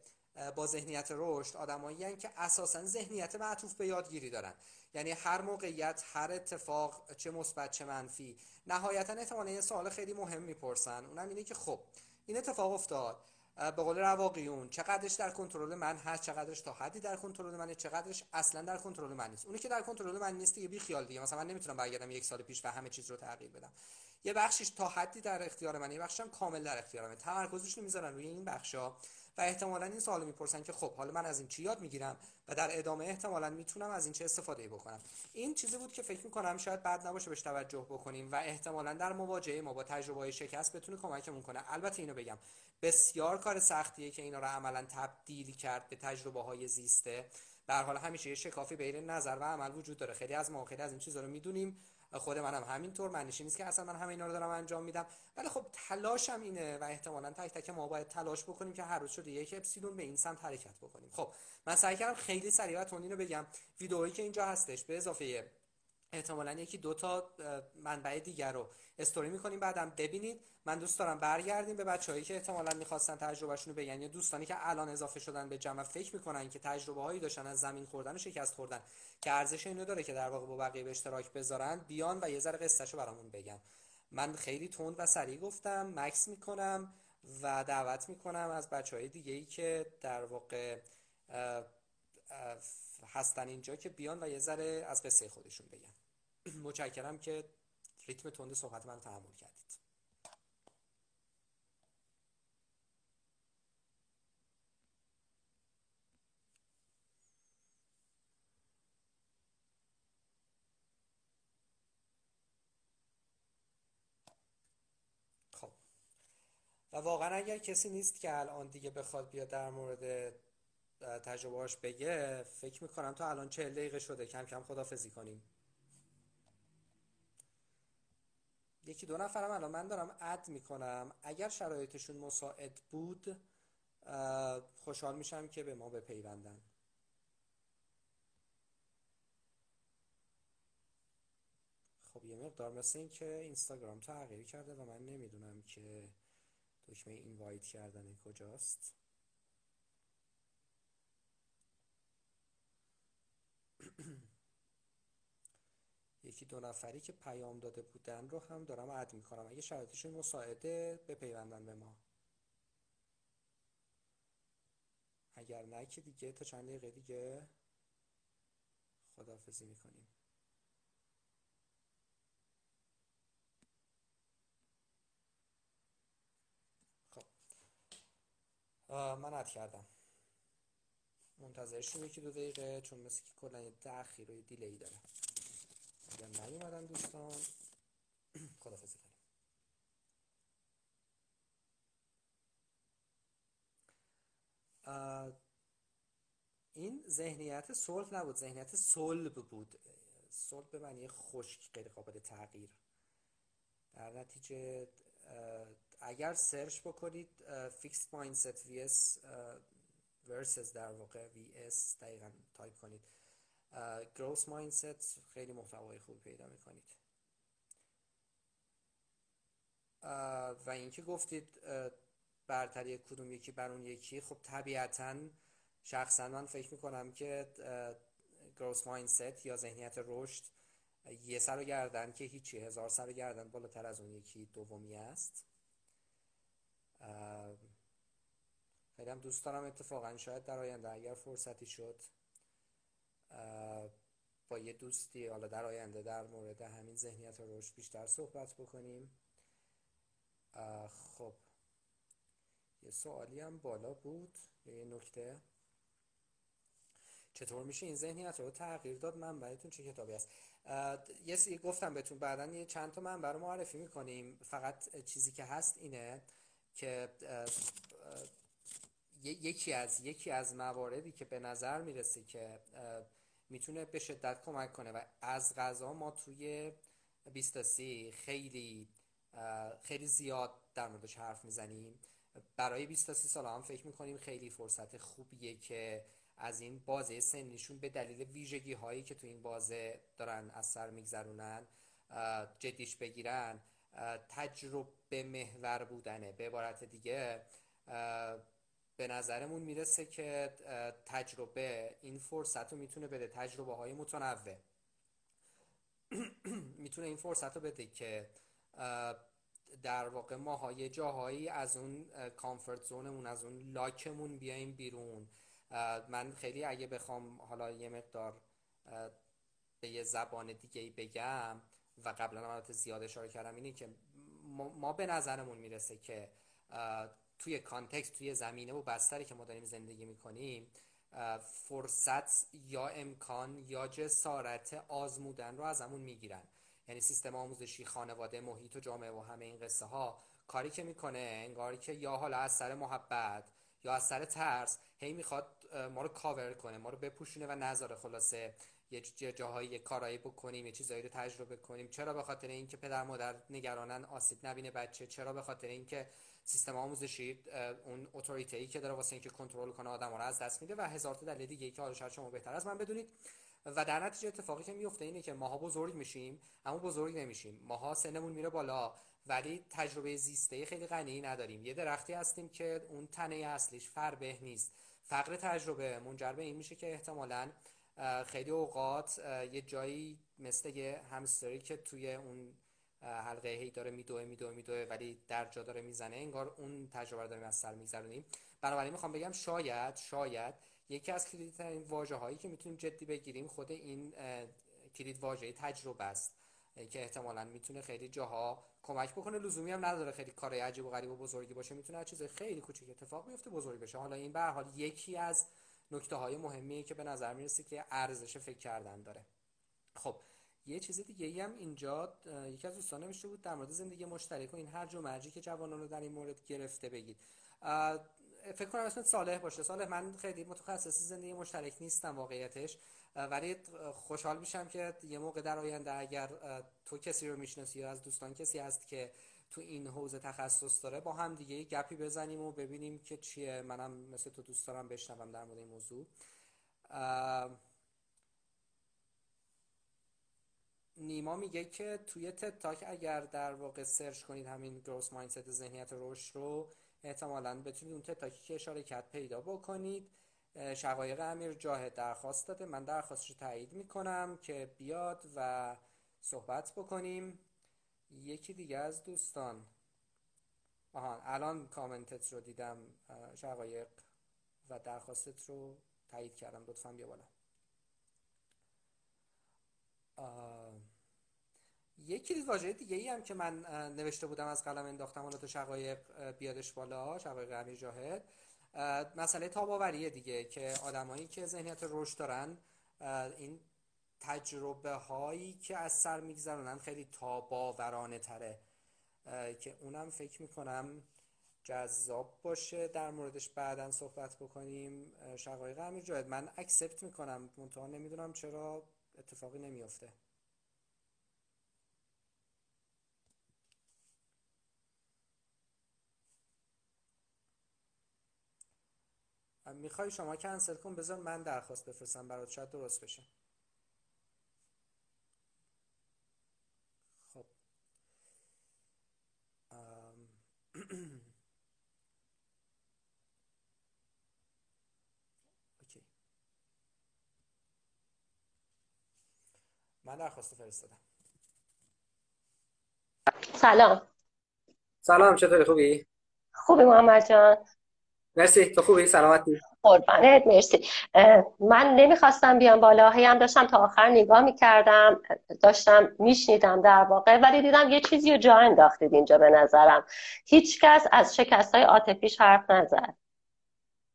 [0.57, 4.55] با ذهنیت رشد آدمایی که اساسا ذهنیت معطوف به یادگیری دارن.
[4.95, 10.43] یعنی هر موقعیت هر اتفاق چه مثبت چه منفی نهایتا احتمالا یه سوال خیلی مهم
[10.43, 11.05] می‌پرسن.
[11.05, 11.81] اونم اینه که خب
[12.27, 13.17] این اتفاق افتاد.
[13.57, 18.25] به قول رواقیون چقدرش در کنترل من هست چقدرش تا حدی در کنترل منه چقدرش
[18.33, 19.47] اصلا در کنترل من نیست.
[19.47, 21.21] اونی که در کنترل من نیست دیگه بی خیال دیگه.
[21.21, 23.73] مثلا من نمی‌تونم برگردم یک سال پیش و همه چیز رو تغییر بدم.
[24.25, 27.17] یه بخشش تا حدی در اختیار منه یه بخشش هم کامل در اختیار منه.
[27.17, 28.97] تمرکزشون می‌ذارن روی این بخشا
[29.39, 32.17] و احتمالا این سوال می‌پرسن که خب حالا من از این چی یاد می‌گیرم؟
[32.49, 35.01] و در ادامه احتمالا می‌تونم از این چه استفاده بکنم؟
[35.33, 39.13] این چیزی بود که فکر می‌کنم شاید بعد نباشه بهش توجه بکنیم و احتمالا در
[39.13, 41.73] مواجهه ما با تجربه شکست بتونه کمکمون کنه.
[41.73, 42.39] البته اینو بگم
[42.83, 47.27] بسیار کار سختیه که اینا رو عملا تبدیل کرد به تجربه های زیسته.
[47.67, 50.15] به حال همیشه یه شکافی بین نظر و عمل وجود داره.
[50.15, 51.77] خیلی از ما خیلی از این چیزا رو می‌دونیم.
[52.19, 53.11] خود منم همینطور.
[53.11, 55.07] معنیش نیست که اصلا من همه اینا رو دارم انجام میدم.
[55.37, 59.11] ولی خب تلاشم اینه و احتمالا تک تک ما باید تلاش بکنیم که هر روز
[59.11, 61.11] شده یک اپسیلون به این سمت حرکت بکنیم.
[61.13, 61.33] خب
[61.67, 63.47] من سعی کردم خیلی سریع و تون رو بگم.
[63.81, 65.53] ویدئویی که اینجا هستش به اضافه
[66.13, 67.33] احتمالا یکی دو تا
[67.75, 69.61] منبع دیگر رو استوری می‌کنیم.
[69.61, 74.09] بعدم ببینید من دوست دارم برگردیم به بچههایی که احتمالا می‌خواستن تجربهشون رو بگن یا
[74.09, 77.87] دوستانی که الان اضافه شدن به جمع فکر می‌کنن که تجربه هایی داشتن از زمین
[77.87, 78.81] خوردن و شکست خوردن.
[79.21, 82.39] که ارزش اینو داره که در واقع با بقیه به اشتراک بذارن بیان و یه
[82.39, 83.61] ذره قصهشو برامون بگن.
[84.11, 86.95] من خیلی تند و سریع گفتم مکس می‌کنم
[87.43, 90.81] و دعوت می‌کنم از بچه های دیگه ای که در واقع
[93.09, 95.95] هستن اینجا که بیان و یه ذره از قصه خودشون بگن.
[96.65, 97.45] متشکرم که
[98.07, 99.79] ریتم تند صحبت من تحمل کردید
[115.51, 115.73] خب
[116.93, 120.35] و واقعا اگر کسی نیست که الان دیگه بخواد بیاد در مورد
[121.01, 124.27] تجربهاش بگه فکر می‌کنم تا الان چهل دقیقه شده.
[124.27, 125.43] کم کم خدافزی کنیم.
[128.85, 131.13] یکی دو نفرم الان من دارم اد می‌کنم.
[131.23, 133.37] اگر شرایطشون مساعد بود
[134.85, 136.61] خوشحال میشم که به ما بپیوندن.
[142.15, 146.09] خب یه مقدار مثل این که اینستاگرام تغییر کرده و من نمی‌دونم که
[146.93, 148.95] دکمه اینوایت کردن کجاست؟
[156.25, 159.47] یکی دو نفری که پیام داده بودن رو هم دارم عد می‌کنم.
[159.47, 161.97] اگه شرایطشون مساعده بپیوندن به ما.
[165.37, 167.49] اگر نه که دیگه تا چند دقیقه دیگه
[169.17, 170.09] خداحافظی می‌کنیم.
[179.19, 179.87] من عد کردم
[181.39, 184.97] منتظرشیم یکی دو دقیقه چون مثل که کلا یه تأخیر و دیلی داره.
[186.13, 187.33] اگر نیومدن دوستان
[188.61, 189.13] خدافزی کنیم.
[196.75, 198.37] این ذهنیت صلح نبود.
[198.37, 199.79] ذهنیت صلب بود.
[200.31, 202.71] صلب به معنی خشک غیر قابل تغییر.
[203.95, 204.89] در نتیجه
[206.05, 207.29] اگر search بکنید
[207.69, 209.19] fixed mindset vs
[210.29, 213.01] versus در واقع vs دقیقا تایپ کنید.
[214.15, 216.83] growth mindset خیلی محتوای خوبی پیدا می‌کنید.
[220.67, 221.49] و اینکه گفتید
[222.47, 224.21] برتری کدوم یکی بر اون یکی.
[224.21, 225.17] خب طبیعتا
[225.83, 227.53] شخصا من فکر می‌کنم که
[228.59, 230.45] گروس مایندست یا ذهنیت رشد
[231.23, 234.97] یه سر و گردن که هیچی هزار سر و گردن بالاتر از اون یکی دومی
[234.97, 235.45] است.
[238.97, 242.03] خیلی هم دوست دارم اتفاقا شاید در آینده اگر فرصتی شد
[244.49, 249.19] با یه دوستی حالا در آینده در مورد همین ذهنیت رشد بیشتر صحبت بکنیم.
[250.89, 251.35] خب
[252.83, 255.41] یه سوالی هم بالا بود یه نکته.
[257.35, 260.29] چطور میشه این ذهنیت رو تغییر داد؟ منبعتون چه کتابی است؟
[261.27, 264.39] یه گفتم بهتون بعدا یه چند تا منبع رو معرفی می‌کنیم.
[264.43, 266.23] فقط چیزی که هست اینه
[266.75, 267.09] که
[269.25, 272.61] یکی از یکی از مواردی که به نظر می‌رسه که
[273.49, 276.73] می‌تونه به شدت کمک کنه و از غذا ما توی
[277.33, 278.89] بیستاسی خیلی
[279.83, 281.99] خیلی زیاد در موردش حرف می‌زنیم.
[282.57, 286.07] برای بیستاسی سال هم فکر می‌کنیم خیلی فرصت خوبیه که
[286.37, 290.91] از این بازه سنیشون به دلیل ویژگی هایی که تو این بازه دارن از سر
[290.91, 291.67] میگذرونن
[292.59, 293.61] جدیش بگیرن
[294.29, 296.33] تجربه محور بودنه.
[296.33, 297.43] به عبارت دیگه
[298.97, 300.55] به نظرمون می‌رسه که
[301.07, 304.57] تجربه این فرصت رو می‌تونه بده تجربه های متنوع.
[306.85, 308.31] می‌تونه این فرصت رو بده که
[309.83, 312.07] در واقع ما یه جاهایی از اون
[312.37, 315.29] کامفورت زونمون از اون لاکمون بیایم بیرون.
[316.09, 318.41] من خیلی اگه بخوام حالا یه مقدار
[319.81, 321.63] به یه زبان دیگه ای بگم
[322.05, 323.89] و قبلا هم زیاد اشاره کردم اینه که
[324.53, 326.33] ما به نظرمون می‌رسه که
[327.39, 330.71] توی کانتکست توی زمینه و بستری که ما داریم زندگی می‌کنیم
[331.43, 336.49] فرصت یا امکان یا جسارت آزمودن رو ازمون می‌گیرن.
[336.89, 341.19] یعنی سیستم آموزشی خانواده محیط و جامعه و همه این قصه ها کاری که می‌کنه
[341.19, 343.53] انگاری که یا حالا از سر محبت
[343.85, 345.57] یا از سر ترس هی می‌خواد
[345.91, 347.97] ما رو کاور کنه ما رو بپوشونه و نذاره.
[347.97, 348.55] خلاصه
[348.93, 351.89] یه جاهایی یه کارایی بکنیم یه چیزایی رو تجربه کنیم.
[351.89, 356.11] چرا به خاطر اینکه پدر مادر نگرانن آسیب نبینه بچه؟ چرا به خاطر اینکه
[356.45, 357.45] سیستم آموزشی
[357.85, 361.15] اون اتوریتی که داره واسه اینکه کنترل کنه آدم رو از دست میده و هزار
[361.15, 363.09] تا دلیل دیگه که حالا شما بهتر از من بدونید.
[363.67, 367.61] و در نتیجه اتفاقی که میفته اینه که ماها بزرگ میشیم اما بزرگ نمیشیم.
[367.65, 368.95] ماها سنمون میره بالا
[369.27, 371.67] ولی تجربه زیسته خیلی غنی نداریم.
[371.67, 374.73] یه درختی هستیم که اون تنه اصلیش فربه نیست.
[375.05, 377.53] فقر تجربه منجر به این میشه که احتمالاً
[378.27, 379.19] خیلی اوقات
[379.53, 382.55] یه جایی مثل یه همستری که توی اون
[383.01, 387.45] حلقه هی داره میدوه میدوه میدوه ولی در جا داره می‌زنه انگار اون تجربه داریم
[387.45, 388.25] از سر میگذرونیم.
[388.61, 390.55] بنابراین می‌خوام بگم شاید شاید
[390.89, 394.15] یکی از کلیدی واژه هایی که می‌تونیم جدی بگیریم خود این
[394.95, 396.33] کلید واژه تجربه است.
[396.91, 399.39] که احتمالا می‌تونه خیلی جاها کمک بکنه.
[399.39, 401.75] لزومی هم نداره خیلی کار عجیب و غریب و بزرگی باشه.
[401.75, 403.99] می‌تونه چیز خیلی کوچیک اتفاق بیفته بزرگ بشه.
[403.99, 405.47] حالا این به حال یکی از
[405.93, 409.27] نکته های مهمیه که به نظر می‌رسه که ارزش فکر کردن داره.
[409.97, 410.17] خب
[410.67, 412.17] یه چیز دیگه ای هم اینجا
[412.47, 415.81] یکی از دوستان نوشته بود در مورد زندگی مشترک و این هر مرجی که جوانان
[415.81, 417.17] رو در این مورد گرفته بگید.
[418.55, 419.63] فکر کنم اسمت صالح باشه.
[419.63, 422.79] صالح من خیلی متخصص زندگی مشترک نیستم واقعیتش.
[423.17, 423.57] ولی
[423.95, 426.31] خوشحال میشم که یه موقع در آینده اگر
[426.85, 429.13] تو کسی رو می‌شناسی یا از دوستان کسی هست که
[429.51, 433.63] تو این حوزه تخصص داره با هم دیگه گپی بزنیم و ببینیم که چیه.
[433.63, 436.07] منم مثل تو دوست دارم بشنوم در مورد این موضوع.
[440.97, 445.89] نیما میگه که توی تد تاک اگر در واقع سرچ کنید همین گروس مایندست ذهنیت
[445.93, 446.71] رشد رو
[447.03, 450.11] احتمالا بتونید اون تد تاکی که اشاره کرد پیدا بکنید.
[450.77, 452.67] شقایق امیر جاهد درخواست داده.
[452.67, 455.77] من درخواستش رو تایید می‌کنم که بیاد و
[456.21, 457.39] صحبت بکنیم.
[458.11, 459.67] یکی دیگه از دوستان.
[460.93, 462.79] آها الان کامنتت رو دیدم.
[463.35, 463.89] شقایق
[464.71, 465.77] و درخواستت رو
[466.11, 466.65] تایید کردم.
[466.67, 467.25] لطفا بیا بالا.
[471.99, 473.59] یکی واژه دیگه ای هم که من
[473.97, 478.25] نوشته بودم از قلم انداختم حالا تو شقایق بیادش بالا شقایق امیر جاهد.
[479.17, 482.59] مسئله تاباوریه دیگه که آدمایی که ذهنیت رشد دارن
[483.39, 483.61] این
[484.21, 488.61] تجربه هایی که از سر میگذرونن خیلی تاباورانه تره.
[489.61, 491.03] که اونم فکر می‌کنم
[491.63, 492.89] جذاب باشه.
[492.89, 495.13] در موردش بعدا صحبت بکنیم.
[495.37, 497.51] شقایق امیر جاهد من اکسپت می‌کنم.
[497.57, 498.83] منتها نمی‌دونم چرا
[499.19, 500.09] اتفاقی نمیافته.
[509.73, 513.23] می‌خوای شما کنسل کن بذار من درخواست بفرستم برات شاید درست بشه.
[517.35, 517.45] خب.
[525.81, 526.03] اوکی.
[530.05, 530.99] من درخواست فرستادم.
[533.55, 534.09] سلام.
[535.01, 536.07] سلام چطوری؟ خوبی؟
[536.55, 537.57] خوبی محمد جان.
[538.37, 538.65] مرسی.
[538.65, 539.61] تو خوبی؟ سلامتی.
[539.83, 540.47] قربانت.
[540.47, 540.87] مرسی.
[541.61, 543.11] من نمی‌خواستم بیام بالا.
[543.11, 545.21] هم داشتم تا آخر نگاه می‌کردم
[545.63, 550.05] داشتم میشنیدم در واقع ولی دیدم یه چیزی رو جا انداختید اینجا به نظرم.
[550.47, 553.15] هیچکس از شکست های عاطفیش حرف نزد.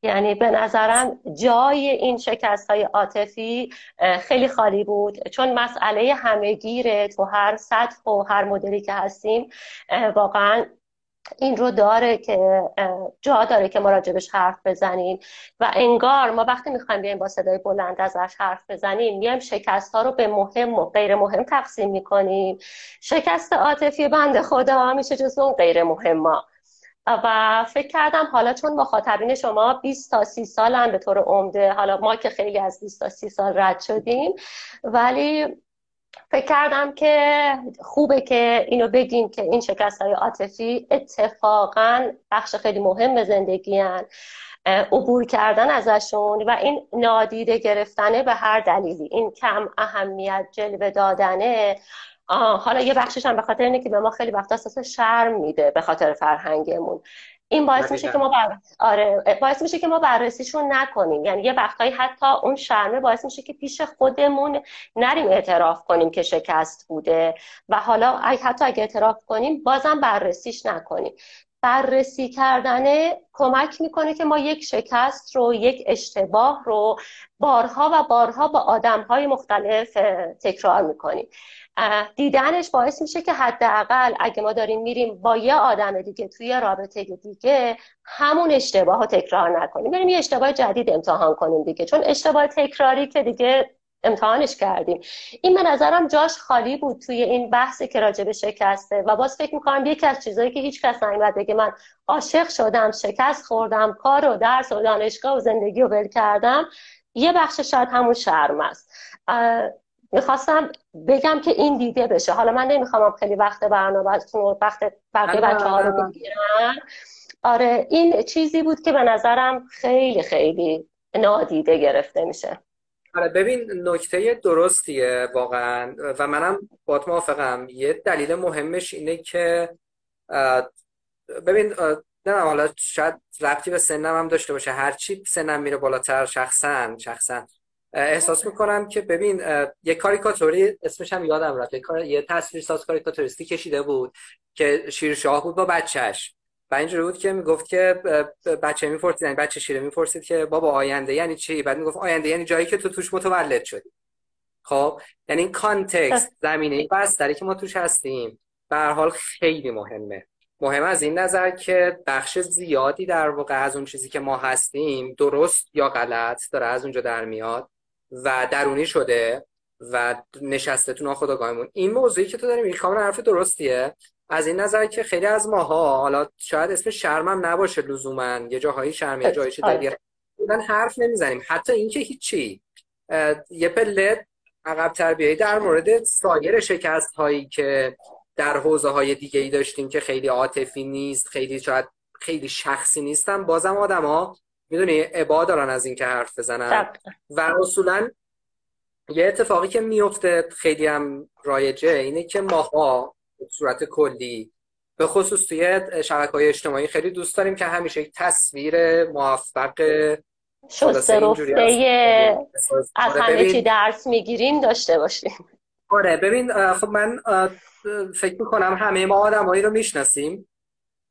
[0.04, 3.70] یعنی به نظرم جای این شکست های عاطفی
[4.20, 5.28] خیلی خالی بود.
[5.28, 9.50] چون مسئله همهگیره تو هر سطح و هر مدلی که هستیم
[10.16, 10.66] واقعا
[11.38, 12.64] این رو داره که
[13.22, 15.20] جا داره که ما راجبش حرف بزنیم.
[15.60, 20.02] و انگار ما وقتی می‌خوایم بیایم با صدای بلند ازش حرف بزنیم میایم شکست ها
[20.02, 22.58] رو به مهم و غیر مهم تقسیم می‌کنیم.
[23.02, 26.46] شکست عاطفی بند خدا میشه جز اون غیر مهم ما.
[27.08, 31.98] و فکر کردم حالا چون مخاطبین شما 20 تا 30 سالن به طور عمده حالا
[31.98, 34.32] ما که خیلی از 20 تا 30 سال رد شدیم
[34.84, 35.58] ولی
[36.32, 42.80] فکر کردم که خوبه که اینو بگیم که این شکست های عاطفی اتفاقا بخش خیلی
[42.80, 44.06] مهم زندگی هن.
[44.68, 51.76] عبور کردن ازشون و این نادیده گرفتنه به هر دلیلی این کم اهمیت جلوه دادنه
[52.60, 55.72] حالا یه بخشش هم به خاطر اینه که به ما خیلی وقتا اساس شرم میده
[55.72, 57.02] به خاطر فرهنگمون
[57.50, 58.58] این باعث میشه که ما بر...
[58.80, 61.26] آره باعث میشه که ما بررسیشون نکنیم.
[61.26, 64.62] یعنی یه وقتایی حتی اون شرمه باعث میشه که پیش خودمون
[64.96, 67.36] نریم اعتراف کنیم که شکست بوده
[67.70, 71.14] و حالا حتی اگه اعتراف کنیم بازم بررسیش نکنیم.
[71.62, 77.00] بررسی کردنه کمک می‌کنه که ما یک شکست رو یک اشتباه رو
[77.40, 79.98] بارها و بارها با آدمهای مختلف
[80.42, 81.28] تکرار می‌کنیم.
[82.16, 87.04] دیدنش باعث میشه که حداقل اگه ما داریم میریم با یه آدم دیگه توی رابطه
[87.04, 89.92] دیگه همون اشتباه رو تکرار نکنیم.
[89.92, 91.86] بریم یه اشتباه جدید امتحان کنیم دیگه.
[91.86, 93.70] چون اشتباه تکراری که دیگه
[94.04, 95.02] امتحانش کردیم.
[95.42, 99.04] این به نظرم جاش خالی بود توی این بحثی که راجع به شکسته.
[99.08, 101.72] و باز فکر می‌کنم یکی از چیزهایی که هیچ کس نمیاد بگه من
[102.08, 106.66] عاشق شدم شکست خوردم کار و درس و دانشگاه و زندگی رو ول کردم
[107.14, 108.92] یه بخش شاید همون شرم است.
[110.12, 110.72] می‌خواستم
[111.08, 112.34] بگم که این دیده بشه.
[112.34, 114.10] حالا من نمی‌خوام خیلی وقت برنامه
[114.62, 116.76] وقت بقیه بچه ها رو بگیرم.
[117.44, 122.60] آره این چیزی بود که به نظرم خیلی خیلی نادیده گرفته میشه.
[123.16, 127.68] آره ببین نکته درستیه واقعا و منم با موافقم.
[127.70, 129.70] یه دلیل مهمش اینه که
[131.48, 131.74] ببین
[132.26, 134.72] نه حالا شاید ربطی به سنم هم داشته باشه.
[134.72, 137.48] هرچی سنم میره بالاتر شخصا شخصا.
[137.94, 139.42] احساس می‌کنم که ببین
[139.84, 144.14] یه کاریکاتوری اسمش هم یادم رفت یه, یه تصویر ساز کاریکاتوریستی کشیده بود
[144.54, 146.36] که شیرشاه بود با بچهش
[146.72, 148.02] و اینجوری بود که می‌گفت که
[148.64, 152.46] بچه می‌پرسید یعنی بچه شیره می‌پرسید که بابا آینده یعنی چی؟ بعد می‌گفت آینده یعنی
[152.46, 153.92] جایی که تو توش متولد شدی.
[154.64, 158.40] خب؟ یعنی این کانتکست زمینه بستری که ما توش هستیم.
[158.70, 160.28] به حال خیلی مهمه.
[160.62, 165.16] مهم از این نظر که بخش زیادی در واقع از اون چیزی که ما هستیم
[165.18, 167.70] درست یا غلط داره از اونجا در میاد.
[168.12, 169.46] و درونی شده
[169.80, 173.96] و نشسته تو ناخودآگاهمون این موضوعی که تو داری میگی کاملا حرف درستیه.
[174.30, 178.94] از این نظر که خیلی از ماها حالا شاید اسم شرمم نباشه لزوما یه جاهایی
[178.94, 179.98] شرم یه جایی دیگه
[180.48, 181.42] من حرف نمی‌زنیم.
[181.48, 182.62] حتی اینکه هیچی.
[183.50, 184.28] یه پله
[184.66, 187.98] عقب تربیهی در مورد سایر شکست هایی که
[188.36, 191.86] در حوزه های دیگه ای داشتیم که خیلی عاطفی نیست خیلی شاید
[192.22, 193.46] خیلی شخصی نیستن.
[193.46, 194.38] بازم ها
[194.70, 196.94] می‌دونی عبا دارن از اینکه حرف بزنن.
[197.30, 198.10] و اصولا
[199.10, 204.52] یه اتفاقی که میفته خیلی هم رایجه اینه که ماها به صورت کلی
[204.98, 209.74] به خصوص توی شبکه های اجتماعی خیلی دوست داریم که همیشه یک تصویر موفق
[210.70, 212.38] شسته رفته
[212.96, 215.32] از آره، همه چی درس می‌گیریم داشته باشیم.
[215.90, 217.20] آره ببین خب من
[218.16, 220.50] فکر می‌کنم همه ما آدمایی رو می‌شناسیم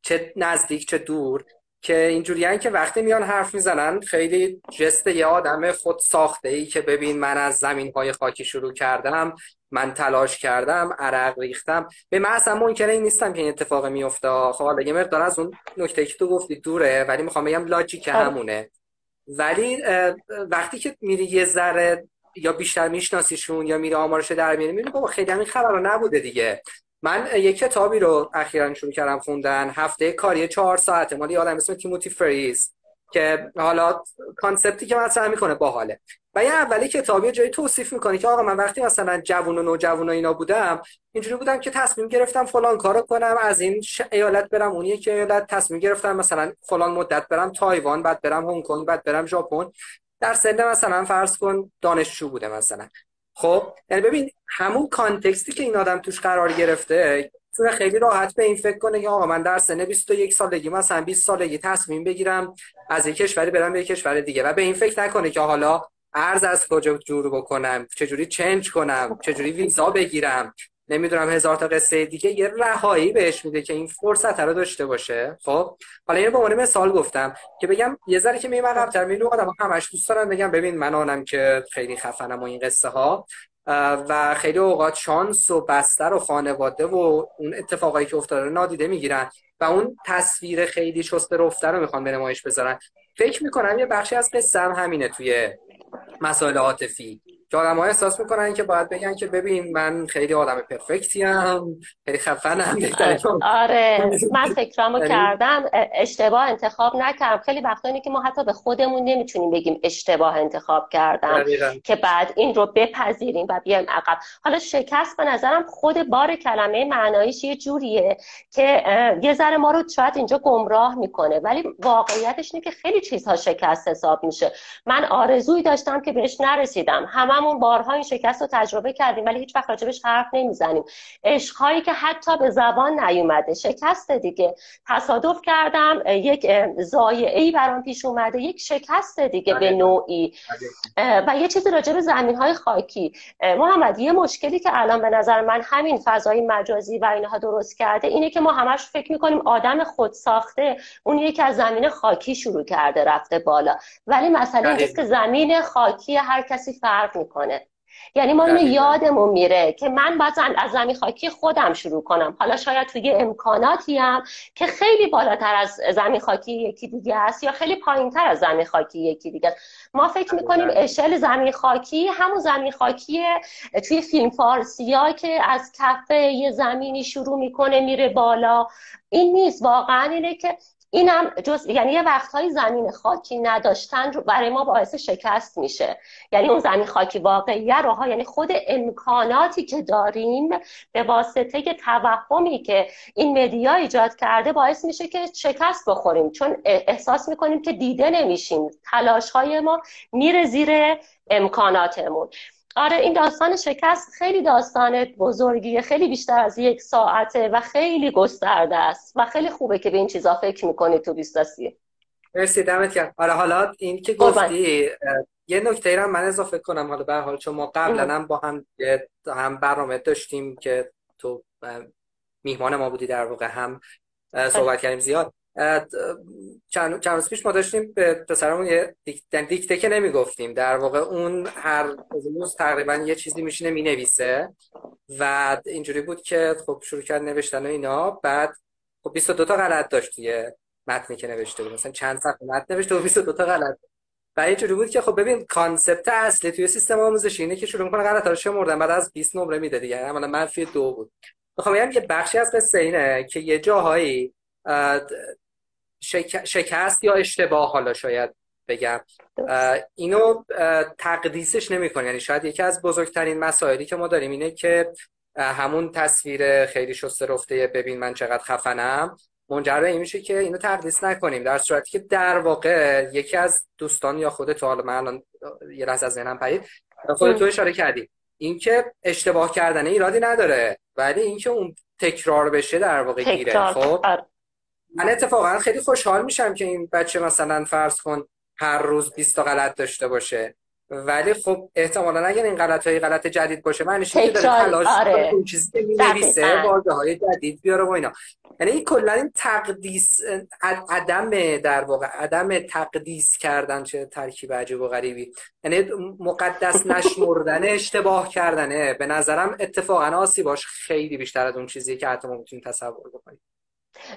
[0.02, 1.44] چه نزدیک چه دور.
[1.86, 6.80] که اینجوریان که وقتی میان حرف می‌زنن خیلی جست یه آدم خود ساخته ای که
[6.80, 9.34] ببین من از زمین های خاکی شروع کردم
[9.70, 11.88] من تلاش کردم عرق ریختم.
[12.08, 15.38] به من اصلا ممکنه این نیستم که این اتفاق میفته خب حالا یه مقدار از
[15.38, 18.18] اون نکته که تو گفتی دوره ولی می‌خوام بگم لاجیک آره.
[18.18, 18.70] همونه.
[19.26, 19.82] ولی
[20.50, 25.06] وقتی که میری یه ذره یا بیشتر میشناسیشون یا میری آمارش در میری میری بابا
[25.06, 26.62] خیلی همین خبر نبوده دیگه.
[27.02, 29.70] من یک کتابی رو اخیرا شروع کردم خوندن.
[29.70, 31.16] هفته کاری چهار ساعته.
[31.16, 32.72] مالی آدم اسم تیموتی فریز
[33.12, 34.02] که حالا
[34.36, 36.00] کانسپتی که مطرح می‌کنه باحاله.
[36.34, 40.08] و یه اولی کتابی جایی توصیف می‌کنه که آقا من وقتی مثلا جوون و نوجوان
[40.08, 40.82] و اینا بودم
[41.12, 43.82] اینجوری بودم که تصمیم گرفتم فلان کارو کنم از این
[44.12, 48.62] ایالت برم اون که ایالت تصمیم گرفتم مثلا فلان مدت برم تایوان بعد برم هنگ
[48.62, 49.70] کنگ بعد برم ژاپن.
[50.20, 52.88] در سن مثلا فرض کن دانشجو بوده مثلا.
[53.36, 58.44] خب یعنی ببین همون کانتکستی که این آدم توش قرار گرفته می‌تونه خیلی راحت به
[58.44, 62.54] این فکر کنه که آقا من در سن 21 سالگی مثلا 20 سالگی تصمیم بگیرم
[62.90, 64.42] از یک کشوری برم به یک کشور دیگه.
[64.42, 65.82] و به این فکر نکنه که حالا
[66.14, 70.54] ارز از کجا جور بکنم چجوری چنج کنم چجوری ویزا بگیرم.
[70.88, 75.38] نمی‌دونم هزار تا قصه دیگه یه رهایی بهش میده که این فرصت رو داشته باشه.
[75.44, 75.76] خب؟
[76.06, 79.50] حالا اینو به عنوان مثال گفتم که بگم یه ذره که میمه عقب‌تر میلو آدم
[79.60, 83.26] همش دوست دارن بگم ببین من آنم که خیلی خفنم و این قصه ها
[84.08, 88.88] و خیلی اوقات شانس و بستر و خانواده و اون اتفاقایی که افتاده رو نادیده
[88.88, 89.30] می‌گیرن
[89.60, 92.78] و اون تصویر خیلی شسته رفته رو می‌خوان به نمایش بذارن.
[93.16, 95.50] فکر می‌کنم یه بخشی از قصه هم همینه توی
[96.20, 97.20] مسائل عاطفی.
[97.54, 102.18] آدم ها احساس می‌کنن که باید بگن که ببین من خیلی آدم پرفکتی هم خیلی
[102.18, 102.78] خفنم
[103.42, 104.10] آره.
[104.32, 107.42] من فکرامو یعنی؟ کردم اشتباه انتخاب نکردم.
[107.42, 111.44] خیلی وقتا که ما حتی به خودمون نمی‌تونیم بگیم اشتباه انتخاب کردم
[111.84, 114.18] که بعد این رو بپذیریم و بیایم عقب.
[114.44, 118.16] حالا شکست به نظرم خود بار کلمه معنایش یه جوریه
[118.50, 118.82] که
[119.22, 123.88] یه ذره ما رو شاید اینجا گمراه می‌کنه ولی واقعیتش اینه که خیلی چیزها شکست
[123.88, 124.52] حساب میشه.
[124.86, 127.06] من آرزویی داشتم که بهش نرسیدم.
[127.08, 130.84] همه هممون بارها این شکست رو تجربه کردیم ولی هیچ وقت راجبش حرف نمی‌زنیم.
[131.24, 134.54] عشقهایی که حتی به زبان نیومده شکست دیگه.
[134.88, 136.46] تصادف کردم یک
[136.78, 139.76] زایعه ای برام پیش اومده یک شکست دیگه به بله.
[139.76, 140.34] نوعی.
[140.96, 141.24] بله.
[141.28, 143.12] و یه چیزی راجب زمین های خاکی.
[143.42, 148.08] محمد یه مشکلی که الان به نظر من همین فضای مجازی و اینها درست کرده
[148.08, 152.64] اینه که ما همش فکر می‌کنیم آدم خود ساخته اون یکی از زمین خاکی شروع
[152.64, 153.76] کرده رفته بالا.
[154.06, 157.66] ولی مسئله اینه که زمین خاکی هر کسی فرق می‌کنه.
[158.14, 162.36] یعنی ما اینو یادمون میره که من باید از زمین خاکی خودم شروع کنم.
[162.40, 164.22] حالا شاید توی امکاناتی هم
[164.54, 168.98] که خیلی بالاتر از زمین خاکی یکی دیگه است یا خیلی پایینتر از زمین خاکی
[168.98, 169.90] یکی دیگه است.
[169.94, 173.24] ما فکر می‌کنیم اشل زمین خاکی همون زمین خاکی
[173.88, 178.66] توی فیلم فارسی ها که از کف یه زمینی شروع می‌کنه میره بالا.
[179.08, 179.62] این نیست.
[179.62, 180.56] واقعا اینه که
[180.90, 185.98] اینم جز یعنی یه وقتهای زمین خاکی نداشتن برای ما باعث شکست میشه.
[186.32, 190.48] یعنی اون زمین خاکی واقعیه روها یعنی خود امکاناتی که داریم
[190.92, 196.30] به واسطه توهمی که این مدیا ایجاد کرده باعث میشه که شکست بخوریم.
[196.30, 198.70] چون احساس می‌کنیم که دیده نمیشیم.
[198.90, 199.82] تلاش های ما
[200.12, 200.70] میره زیر
[201.30, 202.28] امکاناتمون.
[202.76, 208.76] آره این داستان شکست خیلی داستان بزرگیه خیلی بیشتر از یک ساعته و خیلی گسترده
[208.76, 211.76] است و خیلی خوبه که به این چیزا فکر می‌کنی تو بیستاسی
[212.34, 213.14] مرسی دمت گرم.
[213.16, 214.88] آره حالا این که گفتی
[215.46, 216.88] یه نکته هم من اضافه کنم.
[216.88, 218.66] حالا به حال چون ما قبلا هم با هم
[219.26, 221.42] هم برنامه داشتیم که تو
[222.44, 223.80] میهمان ما بودی در واقع هم
[224.50, 225.32] صحبت کردیم زیاد.
[226.68, 228.96] چند روز پیش ما داشتیم به پسرمون یه
[229.30, 230.54] دیکته که نمی‌گفتیم.
[230.54, 234.48] در واقع اون هر روز تقریبا یه چیزی میشینه می‌نویسه
[235.18, 238.10] و اینجوری بود که خب شروع کرد نوشتن و اینا.
[238.10, 238.56] بعد
[239.04, 240.44] خب 22 تا غلط داشت توی
[240.86, 241.72] متنی که نوشته بود.
[241.72, 243.78] مثلا چند صفحه متن نوشته و 22 تا غلط.
[244.36, 248.02] و اینجوری بود که خب ببین کانسپت اصلی توی سیستم آموزشی اینه که شروع می‌کنه
[248.02, 248.78] غلطا رو شمردن.
[248.78, 249.96] بعد از 20 نمره میده دیگه.
[249.96, 251.12] عملا منفی دو بود.
[251.58, 254.34] می‌خوام بگم یه بخشی از قصه اینه که یه جاهایی
[256.44, 258.30] شکست یا اشتباه حالا شاید
[258.68, 259.00] بگم.
[259.94, 260.44] اینو
[260.98, 262.06] تقدیسش نمی‌کنه.
[262.06, 264.92] یعنی شاید یکی از بزرگترین مسائلی که ما داریم اینه که
[265.36, 269.16] همون تصویر خیلی شسته رفته ببین من چقدر خفنم.
[269.48, 271.44] منجر به این میشه که اینو تقدیس نکنیم.
[271.44, 275.22] در صورتی که در واقع یکی از دوستان یا خودت حالا من الان
[275.74, 276.62] یه لحظه از ذهنم پرید.
[277.16, 278.10] خودت تو اشاره کردی.
[278.38, 283.72] اینکه اشتباه کردن ایرادی نداره ولی اینکه اون تکرار بشه در واقع گیره.
[283.72, 284.26] خب؟ آره.
[284.96, 288.24] من اتفاقا خیلی خوشحال میشم که این بچه مثلا فرض کن
[288.56, 290.54] هر روز 20 تا غلط داشته باشه.
[290.90, 294.86] ولی خب احتمالا اگر این غلط های غلط جدید باشه معنیش اینه که داره تلاش
[294.86, 295.30] آره.
[295.32, 298.12] اون چیزی که می‌نویسه واژه های جدید بیاره و اینا.
[298.60, 300.20] یعنی این کلا این تقدیس
[300.88, 305.32] عدم در واقع عدم تقدیس کردن چه ترکیب عجیب و غریبی.
[305.64, 305.90] یعنی
[306.20, 308.94] مقدس نشمردن اشتباه کردنه.
[308.94, 313.40] به نظرم اتفاقا آسیباش خیلی بیشتر از اون چیزی که حتی ما می‌تونیم تصور بکنیم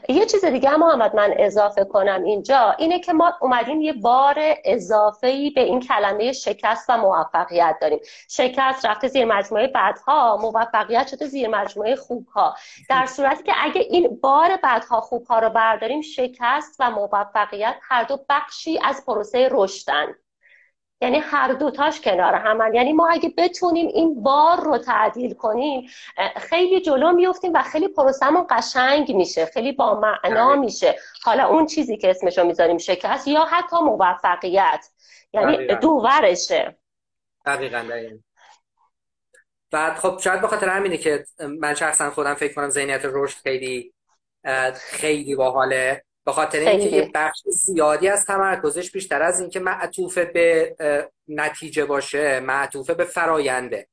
[0.09, 5.51] یه چیز دیگه محمد من اضافه کنم اینجا اینه که ما اومدیم یه بار اضافه
[5.55, 7.99] به این کلمه شکست و موفقیت داریم.
[8.29, 12.55] شکست رفته زیر مجموعه بدها موفقیت شده زیر مجموعه خوبها.
[12.89, 18.19] در صورتی که اگه این بار بدها خوبها رو برداریم شکست و موفقیت هر دو
[18.29, 20.15] بخشی از پروسه رشدن.
[21.01, 22.73] یعنی هر دوتاش کنار هم.
[22.73, 25.89] یعنی ما اگه بتونیم این بار رو تعدیل کنیم
[26.35, 30.99] خیلی جلو میفتیم و خیلی پروسمون قشنگ میشه خیلی با معنا میشه.
[31.23, 34.89] حالا اون چیزی که اسمشو می‌ذاریم شکست یا حتی موفقیت.
[35.33, 36.77] یعنی دوورشه.
[37.45, 38.17] دقیقا دقیقا.
[39.71, 41.25] بعد خب شاید به خاطر همینه که
[41.59, 43.93] من شخصا خودم فکر کنم ذهنیت رشد خیلی
[44.75, 46.03] خیلی باحاله.
[46.29, 50.75] به خاطر اینکه یه بخش زیادی از تمرکزش بیشتر از اینکه معطوف به
[51.27, 53.87] نتیجه باشه معطوف به فراینده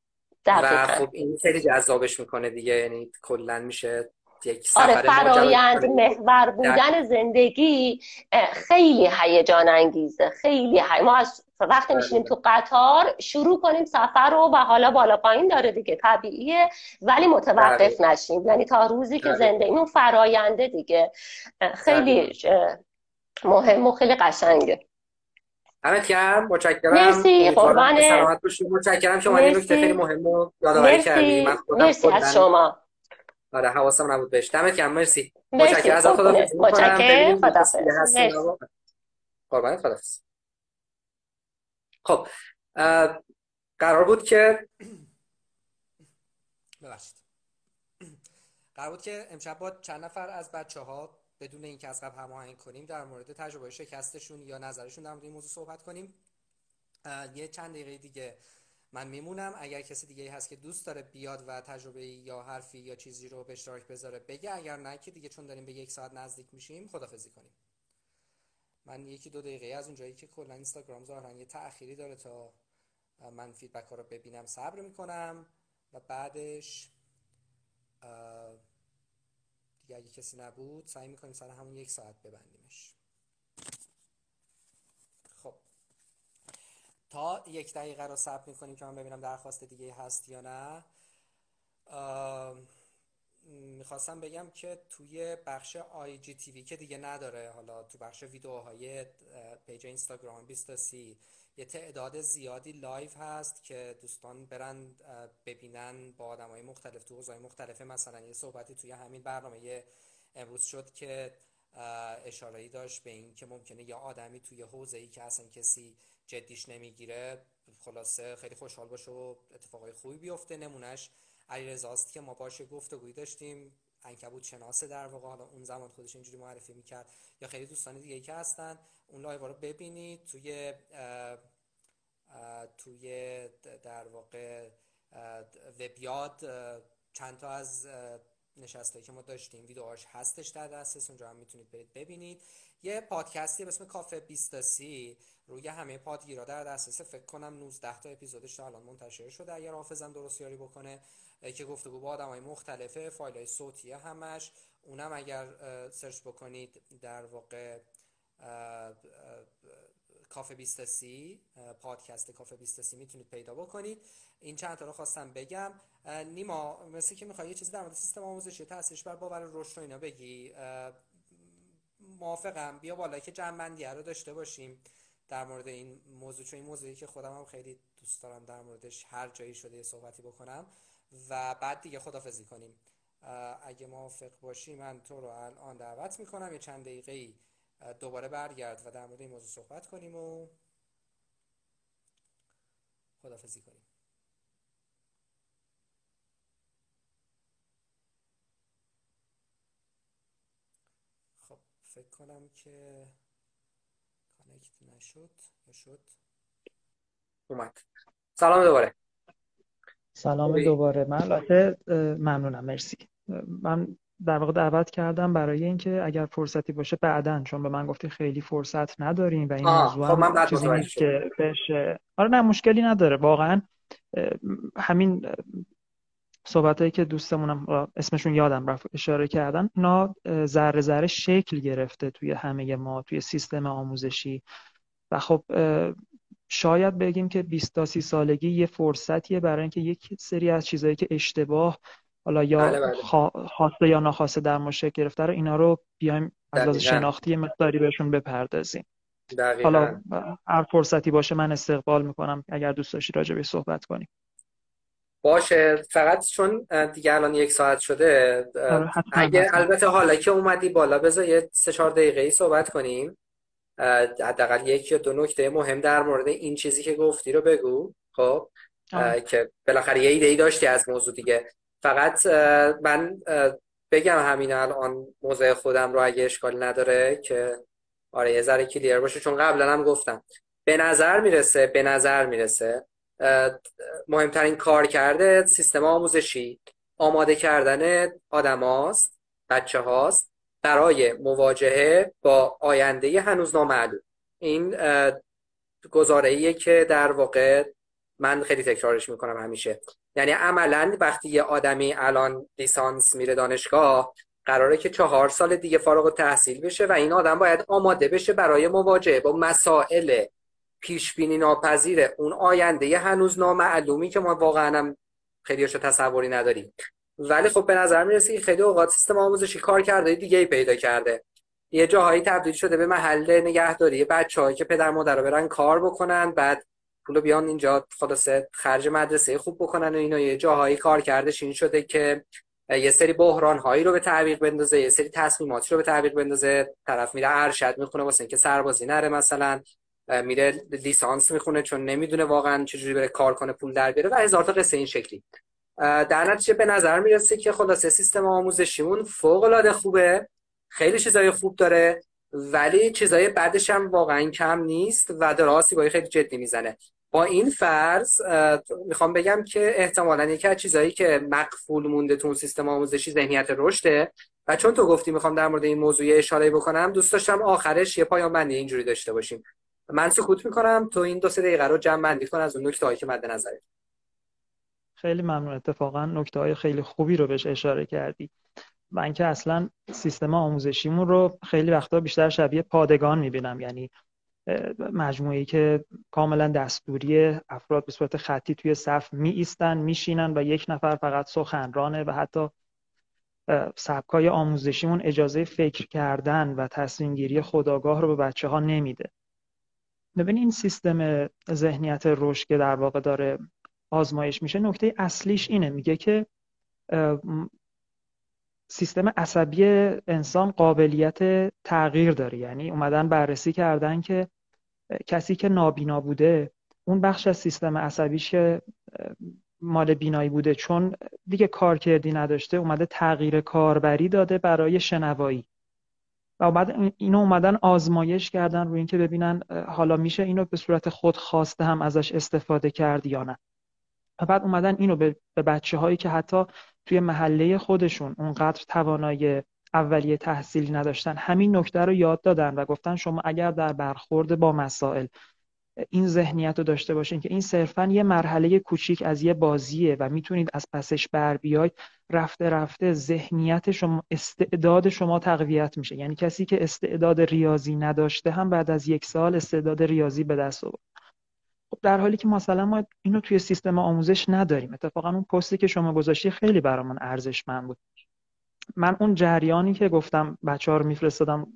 [0.46, 4.10] و خب این خیلی جذابش می‌کنه دیگه یعنی کلا میشه
[4.44, 8.00] یک آره فرایند محور بودن زندگی
[8.52, 11.02] خیلی هیجان انگیزه خیلی هی...
[11.02, 12.02] ما از وقتی آره.
[12.02, 16.68] میشینیم تو قطار شروع کنیم سفر رو و حالا بالا پایین داره دیگه طبیعیه
[17.02, 18.46] ولی متوقف نشیم.
[18.46, 21.12] یعنی تا روزی که زندگیمون فراینده دیگه.
[21.74, 22.32] خیلی
[23.44, 24.86] مهم و خیلی قشنگه.
[25.84, 26.94] همت گرم متشکرم.
[26.94, 32.08] مرسی قربان سلامت باشید متشکرم شما این نکته خیلی مهم و یادآوری کردید من مرسی
[32.08, 32.78] از شما.
[33.52, 34.50] آره حواسم نبود بهش.
[34.50, 35.32] دمت گرم مرسی.
[35.52, 35.96] متشکرم.
[35.96, 37.40] از خدا متشکرم.
[39.50, 39.96] قربان خدا
[42.06, 42.28] خب
[43.78, 44.68] قرار بود که
[46.82, 47.16] ببخشید.
[48.74, 52.58] قرار بود که امشب با چند نفر از بچه ها بدون اینکه از قبل هماهنگ
[52.58, 56.14] کنیم در مورد تجربه شکستشون یا نظرشون در مورد این موضوع صحبت کنیم.
[57.34, 58.38] یه چند دقیقه دیگه
[58.92, 59.54] من میمونم.
[59.58, 63.44] اگر کسی دیگه هست که دوست داره بیاد و تجربه یا حرفی یا چیزی رو
[63.44, 64.54] به اشتراک بذاره بگه.
[64.54, 67.50] اگر نه که دیگه چون داریم به یک ساعت نزدیک میشیم خدافزی کنیم.
[68.86, 72.52] من یکی دو دقیقه از اونجایی که کلا اینستاگرام ظاهرا یه تأخیری داره تا
[73.32, 75.46] من فیدبک ها رو ببینم صبر می‌کنم
[75.92, 76.90] و بعدش
[79.80, 82.94] دیگه اگه کسی نبود سعی می‌کنیم سر همون یک ساعت ببندیمش.
[85.42, 85.54] خب.
[87.10, 90.84] تا یک دقیقه رو صبر می‌کنیم که من ببینم درخواست دیگه هست یا نه.
[93.50, 99.06] می‌خواستم بگم که توی بخش IGTV که دیگه نداره حالا تو بخش ویدیوهای
[99.66, 100.94] پیج اینستاگرام 20
[101.56, 104.94] یه تعداد زیادی live هست که دوستان برن
[105.46, 107.84] ببینن با آدم های مختلف تو حوزه‌های مختلفه.
[107.84, 109.84] مثلا یه صحبتی توی همین برنامه
[110.34, 111.36] امروز شد که
[112.24, 116.68] اشاره داشت به این که ممکنه یه آدمی توی حوزه ای که اصلا کسی جدیش
[116.68, 117.46] نمی‌گیره
[117.78, 120.56] خلاصه خیلی خوشحال باشه و اتفاقای خوبی بیفته.
[120.56, 121.10] نمونهش
[121.48, 123.76] علیرضاست که ما باهاش گفتگویی داشتیم.
[124.04, 127.10] عنکبوت شناسه در واقع حالا اون زمان خودش اینجوری معرفی می‌کرد.
[127.40, 130.24] یا خیلی دوستان دیگه که هستن اون live رو ببینید.
[130.24, 130.74] توی
[132.78, 133.48] توی
[133.82, 134.70] در واقع
[135.80, 136.40] و بیاد
[137.12, 137.88] چند تا از
[138.56, 139.66] نشسته که ما داشتیم.
[139.66, 142.42] ویدیوهاش هستش در دسترس اونجا هم می‌تونید برید ببینید.
[142.82, 145.18] یه پادکستی به اسم کافه 20 سی.
[145.46, 149.52] روی همه پادگیرا در دسترس فکر کنم 19 تا اپیزودش الان منتشر شده.
[149.52, 151.02] اگر حافظم درست یاری بکنه
[151.54, 154.52] که گفتگو با آدم های مختلفه فایل های صوتی همش.
[154.82, 155.48] اونم اگر
[155.90, 157.80] سرچ بکنید در واقع
[160.28, 161.40] کافه 20 سی
[161.80, 164.02] پادکست کافه 20 سی می‌تونید پیدا بکنید.
[164.40, 165.72] این چند تا رو خواستم بگم.
[166.06, 169.80] نیما مثل که می‌خوای یه چیزی در مورد سیستم آموزشی تاثیرش بر باور رشد و
[169.80, 170.54] اینا بگی.
[172.00, 172.78] موافقم.
[172.78, 174.82] بیا بالا که جمع رو داشته باشیم
[175.28, 179.06] در مورد این موضوع چون این موضوعی که خودم هم خیلی دوست دارم در موردش
[179.08, 180.66] هر جایی شده یه صحبتی بکنم.
[181.28, 182.74] و بعد دیگه خدافزی کنیم.
[183.62, 186.52] اگه موافق باشی من تو رو الان دعوت می‌کنم.
[186.52, 187.34] یه چند دقیقه ای
[188.00, 190.48] دوباره برگرد و در مورد این موضوع صحبت کنیم و
[193.22, 193.82] خدافزی کنیم.
[201.48, 203.06] خب فکر کنم که
[204.38, 205.30] کانکت نشد
[205.66, 206.00] یا شد؟
[207.48, 207.80] اومد.
[208.34, 209.05] سلام دوباره.
[210.16, 211.22] سلام دوباره من.
[211.22, 211.76] البته
[212.18, 212.64] ممنونم.
[212.64, 212.96] مرسی.
[213.62, 218.08] من در واقع دعوت کردم برای اینکه اگر فرصتی باشه بعدا چون به من گفتی
[218.08, 222.00] خیلی فرصت نداریم و این موضوع خب من چیزی نیست که بشه.
[222.16, 223.16] آره نه مشکلی نداره.
[223.16, 223.62] واقعا
[224.76, 225.26] همین
[226.44, 229.70] صحبت که دوستمونم اسمشون یادم رفت اشاره کردن.
[229.76, 230.14] اینا
[230.44, 234.42] ذره ذره شکل گرفته توی همه ما توی سیستم آموزشی.
[235.10, 235.44] و خب
[236.48, 240.96] شاید بگیم که 20 تا 30 سالگی یه فرصتیه برای اینکه یک سری از چیزهایی
[240.96, 241.78] که اشتباه
[242.24, 242.96] حالا یا بله بله.
[243.56, 248.10] خواسته یا ناخواسته در ما شکل گرفته رو اینا رو بیایم از شناختی مقداری بهشون
[248.10, 248.86] بپردازیم.
[249.38, 249.70] دقیقا.
[249.70, 250.00] حالا
[250.46, 254.08] هر فرصتی باشه من استقبال می‌کنم اگر دوست داشتی راجع به صحبت کنیم.
[255.22, 255.82] باشه.
[255.90, 261.24] فقط چون دیگه الان یک ساعت شده آره، اگه البته حالا که اومدی بالا بذار
[261.24, 263.18] یه سه چهار دقیقه ای صحبت کنیم.
[263.78, 267.94] حداقل یک یا دو نکته مهم در مورد این چیزی که گفتی رو بگو.
[268.12, 268.50] خب
[269.26, 271.48] که بالاخره یه ایده ای داشتی از موضوع دیگه.
[271.82, 272.26] فقط
[272.82, 273.22] من
[273.92, 277.56] بگم همین الان موضع خودم رو اگه اشکال نداره که
[278.12, 280.22] آره یه ذره کلیر باشه چون قبلا هم گفتم.
[280.64, 282.84] به نظر می‌رسه به نظر می‌رسه
[284.08, 286.60] مهمترین کار کرده سیستم آموزشی
[286.98, 289.18] آماده کردن آدم هاست
[289.50, 290.30] بچه هاست
[290.66, 294.00] برای مواجهه با آینده هنوز نامعلوم
[294.38, 294.76] این
[295.90, 297.64] گزاره که در واقع
[298.18, 299.80] من خیلی تکرارش می‌کنم همیشه.
[300.16, 304.14] یعنی عملا وقتی یه آدمی الان لیسانس میره دانشگاه
[304.46, 308.68] قراره که چهار سال دیگه فارغ تحصیل بشه و این آدم باید آماده بشه برای
[308.68, 310.24] مواجهه با مسائل
[310.80, 314.96] پیش بینی ناپذیر اون آینده هنوز نامعلومی که ما واقعا هم
[315.42, 316.74] خیلی تصوری نداریم.
[317.18, 320.74] ولی خب به نظر می‌رسه که خیلی اوقات سیستم آموزشی کار کرده دیگه ای پیدا
[320.74, 321.24] کرده.
[321.70, 326.66] یه جاهایی تبدیل شده به محل نگهداری بچه‌هایی که پدر مادر برن کار بکنن بعد
[327.06, 330.18] پولو بیان اینجا خلاصه خرج مدرسه خوب بکنن و اینا.
[330.18, 332.24] یه جاهایی کار کردش این شده که
[332.70, 336.74] یه سری بحران هایی رو به تعویق بندازه یه سری تصمیماتی رو به تعویق بندازه.
[336.86, 339.60] طرف میره ارشد می‌خونه واسه اینکه سربازی نره مثلا
[340.08, 344.44] میره لیسانس می‌خونه چون نمی‌دونه واقعا چجوری بره کار کنه پول در بیاره و هزار
[344.44, 345.22] تا قصه این شکلی.
[345.78, 350.28] در نتیجه به نظر می‌رسه که خلاصه سیستم آموزشیمون فوق العاده خوبه.
[350.68, 352.02] خیلی چیزای خوب داره
[352.32, 356.76] ولی چیزای بعدش هم واقعا کم نیست و داره باید خیلی جدی می‌زنه.
[357.10, 358.22] با این فرض
[358.86, 364.12] می‌خوام بگم که احتمالا یکی از چیزایی که مقفول مونده تو سیستم آموزشی ذهنیت رشده.
[364.48, 368.04] و چون تو گفتی می‌خوام در مورد این موضوع اشاره بکنم دوست داشتم آخرش یه
[368.04, 369.42] پایان بندی اینجوری داشته باشیم.
[369.88, 372.86] من سکوت می‌کنم تو این دو سه دقیقه رو جمع بندی کن از اون نکته
[372.86, 373.60] هایی که مد نظره
[374.96, 375.54] خیلی ممنون.
[375.54, 378.30] اتفاقا نکته های خیلی خوبی رو بهش اشاره کردی.
[378.90, 383.60] من که اصلا سیستم آموزشیمون رو خیلی وقتا بیشتر شبیه پادگان می‌بینم.
[383.60, 383.90] یعنی
[384.92, 390.64] مجموعی که کاملا دستوری افراد به صورت خطی توی صف می ایستن میشینن و یک
[390.68, 392.48] نفر فقط سخنرانه و حتی
[393.76, 399.10] سبکای آموزشیمون اجازه فکر کردن و تصمیم گیری خداگاه رو به بچه ها نمیده.
[400.16, 403.38] ببین این سیستم ذهنیت رشد که در واقع داره
[403.90, 404.58] آزمایش میشه.
[404.58, 405.70] نکته اصلیش اینه.
[405.70, 406.26] میگه که
[408.68, 409.64] سیستم عصبی
[410.06, 411.18] انسان قابلیت
[411.64, 412.38] تغییر داره.
[412.38, 414.28] یعنی اومدن بررسی کردن که
[415.06, 416.50] کسی که نابینا بوده
[416.84, 418.62] اون بخش از سیستم عصبیش که
[419.60, 420.54] مال بینایی بوده.
[420.54, 420.94] چون
[421.26, 425.46] دیگه کارکردی نداشته اومده تغییر کاربری داده برای شنوایی.
[426.40, 431.16] و اومد اینو اومدن آزمایش کردن روی اینکه ببینن حالا میشه اینو به صورت خود
[431.16, 433.38] خواسته هم ازش استفاده کرد یا نه.
[434.20, 436.44] و بعد اومدن اینو به بچه هایی که حتی
[436.86, 439.42] توی محله خودشون اونقدر توانایی
[439.74, 444.52] اولیه تحصیلی نداشتن همین نکته رو یاد دادن و گفتن شما اگر در برخورد با
[444.52, 445.06] مسائل
[445.90, 450.08] این ذهنیت رو داشته باشین که این صرفا یه مرحله کوچیک از یه بازیه و
[450.08, 451.72] می‌تونید از پسش بر بیاید
[452.10, 455.96] رفته رفته ذهنیت شما استعداد شما تقویت میشه.
[455.96, 460.64] یعنی کسی که استعداد ریاضی نداشته هم بعد از یک سال استعداد ریاضی به دست
[460.64, 460.95] آورد.
[461.86, 464.72] در حالی که مثلا ما اینو توی سیستم آموزش نداریم.
[464.72, 467.78] اتفاقا اون پستی که شما گذاشتی خیلی برامون ارزشمند بود.
[468.76, 471.46] من اون جریانی که گفتم بچه ها رو میفرستادم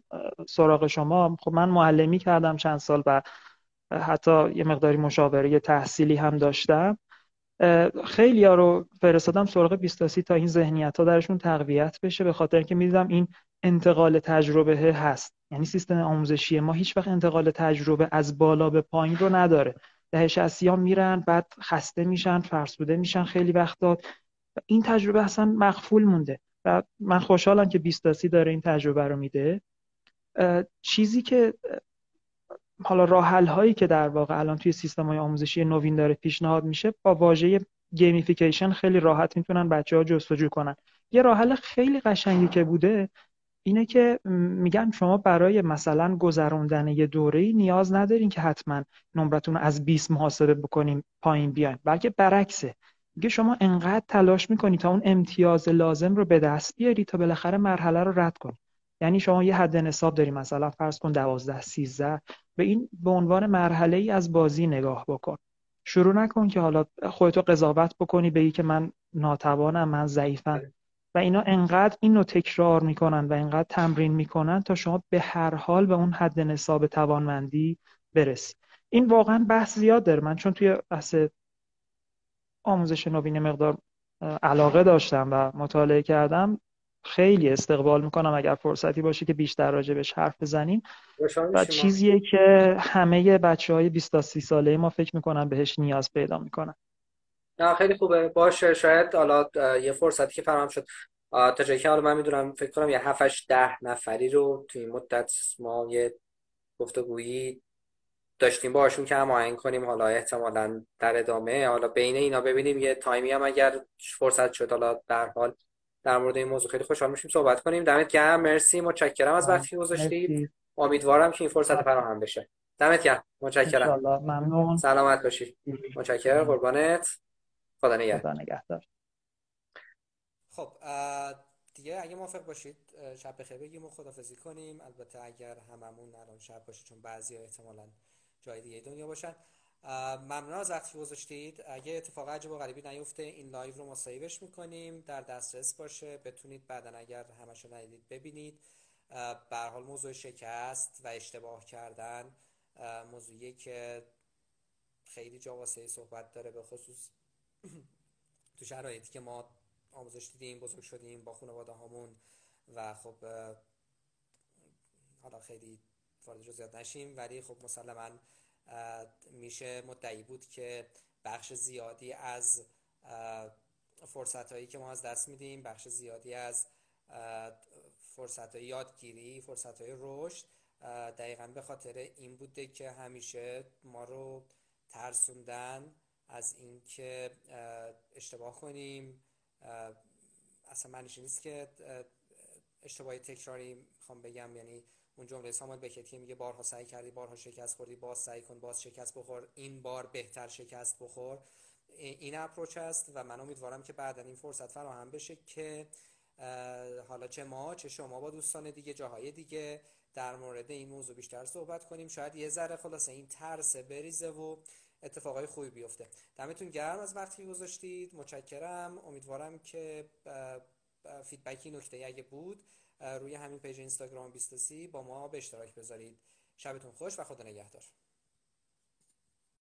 [0.49, 3.23] سراغ شما خب من معلمی کردم چند سال و
[3.93, 6.99] حتی یه مقداری مشاوره تحصیلی هم داشتم.
[8.05, 12.57] خیلی ها رو فرستادم سراغ بیستاسی تا این ذهنیت ها درشون تقویت بشه به خاطر
[12.57, 13.29] اینکه می‌دیدم این
[13.63, 15.35] انتقال تجربه هست.
[15.51, 19.75] یعنی سیستم آموزشی ما هیچ وقت انتقال تجربه از بالا به پایین رو نداره.
[20.13, 23.99] دهه شصتی ها میرن بعد خسته میشن فرسوده میشن خیلی وقتا.
[24.67, 29.61] این تجربه اصلا مغفول مونده و من خوشحالم که بیستاسی داره این تجربه رو میده.
[30.83, 31.55] چیزی که
[32.85, 36.95] حالا راه هایی که در واقع الان توی سیستم های آموزشی نوین داره پیشنهاد میشه
[37.03, 37.61] با واژه
[37.95, 40.77] gamification خیلی راحت می‌تونن بچه ها جستجو کنن.
[41.13, 43.09] یه راه حل خیلی قشنگی که بوده
[43.63, 48.85] اینه که میگن شما برای مثلا گذروندن یه دوره نیاز ندارین که حتما
[49.15, 52.75] نمرتون از 20 محاسبه بکنیم پایین بیاین بلکه برعکسه.
[53.17, 57.59] میگه شما انقدر تلاش می‌کنی تا اون امتیاز لازم رو به دست بیاری تا بالاخره
[57.59, 58.57] مرحله رو رد کنی.
[59.01, 62.21] یعنی شما یه حد نصاب داری مثلا فرض کن 12 13
[62.57, 65.37] به این به عنوان مرحله ای از بازی نگاه بکن.
[65.85, 70.63] شروع نکن که حالا خودتو قضاوت بکنی بگی که من ناتوانم من ضعیفم.
[71.15, 75.87] و اینا انقدر اینو تکرار می‌کنن و انقدر تمرین می‌کنن تا شما به هر حال
[75.87, 77.79] به اون حد نصاب توانمندی
[78.15, 78.55] برسی.
[78.89, 80.21] این واقعا بحث زیاد داره.
[80.21, 81.15] من چون توی بحث
[82.65, 83.79] آموزش نوین مقدار
[84.43, 86.61] علاقه داشتم و مطالعه کردم
[87.05, 90.83] خیلی استقبال می‌کنم اگر فرصتی باشه که بیشتر راجبش حرف بزنیم.
[91.55, 96.13] و چیزیه که همه بچه های 20 تا 30 ساله ما فکر می‌کنن بهش نیاز
[96.13, 96.75] پیدا می‌کنن.
[97.79, 98.29] خیلی خوبه.
[98.29, 100.87] باشه شاید حالا یه فرصتی که فراهم شد.
[101.31, 104.91] تا جایی که حالا من می‌دونم فکر کنم یه 7 ده نفری رو توی این
[104.91, 106.15] مدت ما یه
[106.79, 107.63] گفتگویی
[108.39, 109.85] داشتیم باشون که هم آهنگ کنیم.
[109.85, 111.69] حالا احتمالا در ادامه.
[111.69, 113.81] حالا بین اینا ببینیم یه تایمی هم اگر
[114.19, 114.71] فرصت شد.
[114.71, 115.55] حالا در حال
[116.05, 117.85] در مورد این موضوع خیلی خوشحال میشیم صحبت کنیم.
[117.85, 118.41] دمت گرم.
[118.41, 118.81] مرسی.
[118.81, 120.53] متشکرم از وقتی گذاشتید.
[120.79, 122.49] امیدوارم که این فرصت فراهم بشه.
[122.79, 123.25] دمت گرم.
[123.41, 124.01] متشکرم.
[124.01, 124.77] ممنون.
[124.77, 125.57] سلامت باشی.
[125.97, 126.45] متشکرم.
[126.45, 127.09] قربانت.
[127.81, 128.87] خدا نگهدار.
[130.51, 130.73] خب
[131.75, 132.77] دیگه اگه موافق باشید
[133.17, 134.81] شب بخیر بگیم و خدافظی کنیم.
[134.81, 137.89] البته اگر هممون الان شب باشید چون بعضی احتمالا
[138.43, 139.37] جای دیگه دنیا باشن.
[139.85, 141.65] ممنون از وقتی گذاشتید.
[141.67, 145.01] اگه اتفاق عجیب و غریبی نیفته این live رو ما save ش می‌کنیم.
[145.01, 146.19] در دسترس باشه.
[146.19, 148.61] بتونید بعدا اگر همشو ندیدید ببینید.
[149.51, 152.37] به هر حال موضوع شکست و اشتباه کردن
[153.11, 154.07] موضوعی که
[155.05, 157.09] خیلی جا واسه صحبت داره به خصوص
[158.59, 159.51] تو شرایطی که ما
[159.93, 162.17] آموزش دیدیم بزرگ شدیم با خانواده هامون
[162.75, 163.25] و خب
[165.23, 165.81] حالا خیلی
[166.27, 168.11] وارد جزئیات نشیم ولی خب مسلما
[169.31, 170.91] میشه مدعی بود که
[171.25, 172.67] بخش زیادی از
[174.07, 176.67] فرصت هایی که ما از دست میدیم بخش زیادی از
[178.11, 180.45] فرصت های یادگیری فرصت های رشد
[181.19, 184.47] دقیقا به خاطر این بوده که همیشه ما رو
[184.89, 185.95] ترسوندن
[186.31, 187.31] از اینکه
[188.15, 189.23] اشتباه کنیم.
[190.71, 191.69] اصلا معنیش نیست که
[192.83, 194.57] اشتباهی تکراری می‌خوام بگم.
[194.57, 194.85] یعنی
[195.17, 198.83] اون جمله ساموئل بکتی میگه بارها سعی کردی بارها شکست خوردی باز سعی کن باز
[198.83, 201.39] شکست بخور این بار بهتر شکست بخور.
[201.97, 205.87] این اپروچ است و من امیدوارم که بعدا این فرصت فراهم بشه که
[207.09, 209.81] حالا چه ما چه شما با دوستان دیگه جاهای دیگه
[210.15, 212.09] در مورد این موضوع بیشتر صحبت کنیم.
[212.09, 214.57] شاید یه ذره خلاصه این ترس بریزه و
[215.03, 216.09] اتفاقای خوبی بیفته.
[216.37, 218.15] دمتون گرم از وقتی گذاشتید.
[218.15, 218.99] متشکرم.
[218.99, 220.11] امیدوارم که
[221.25, 222.65] feedback ی نکته اگه بود
[223.01, 226.19] روی همین پیج اینستاگرام 23 با ما به اشتراک بذارید.
[226.57, 227.85] شبتون خوش و خدا نگهدار.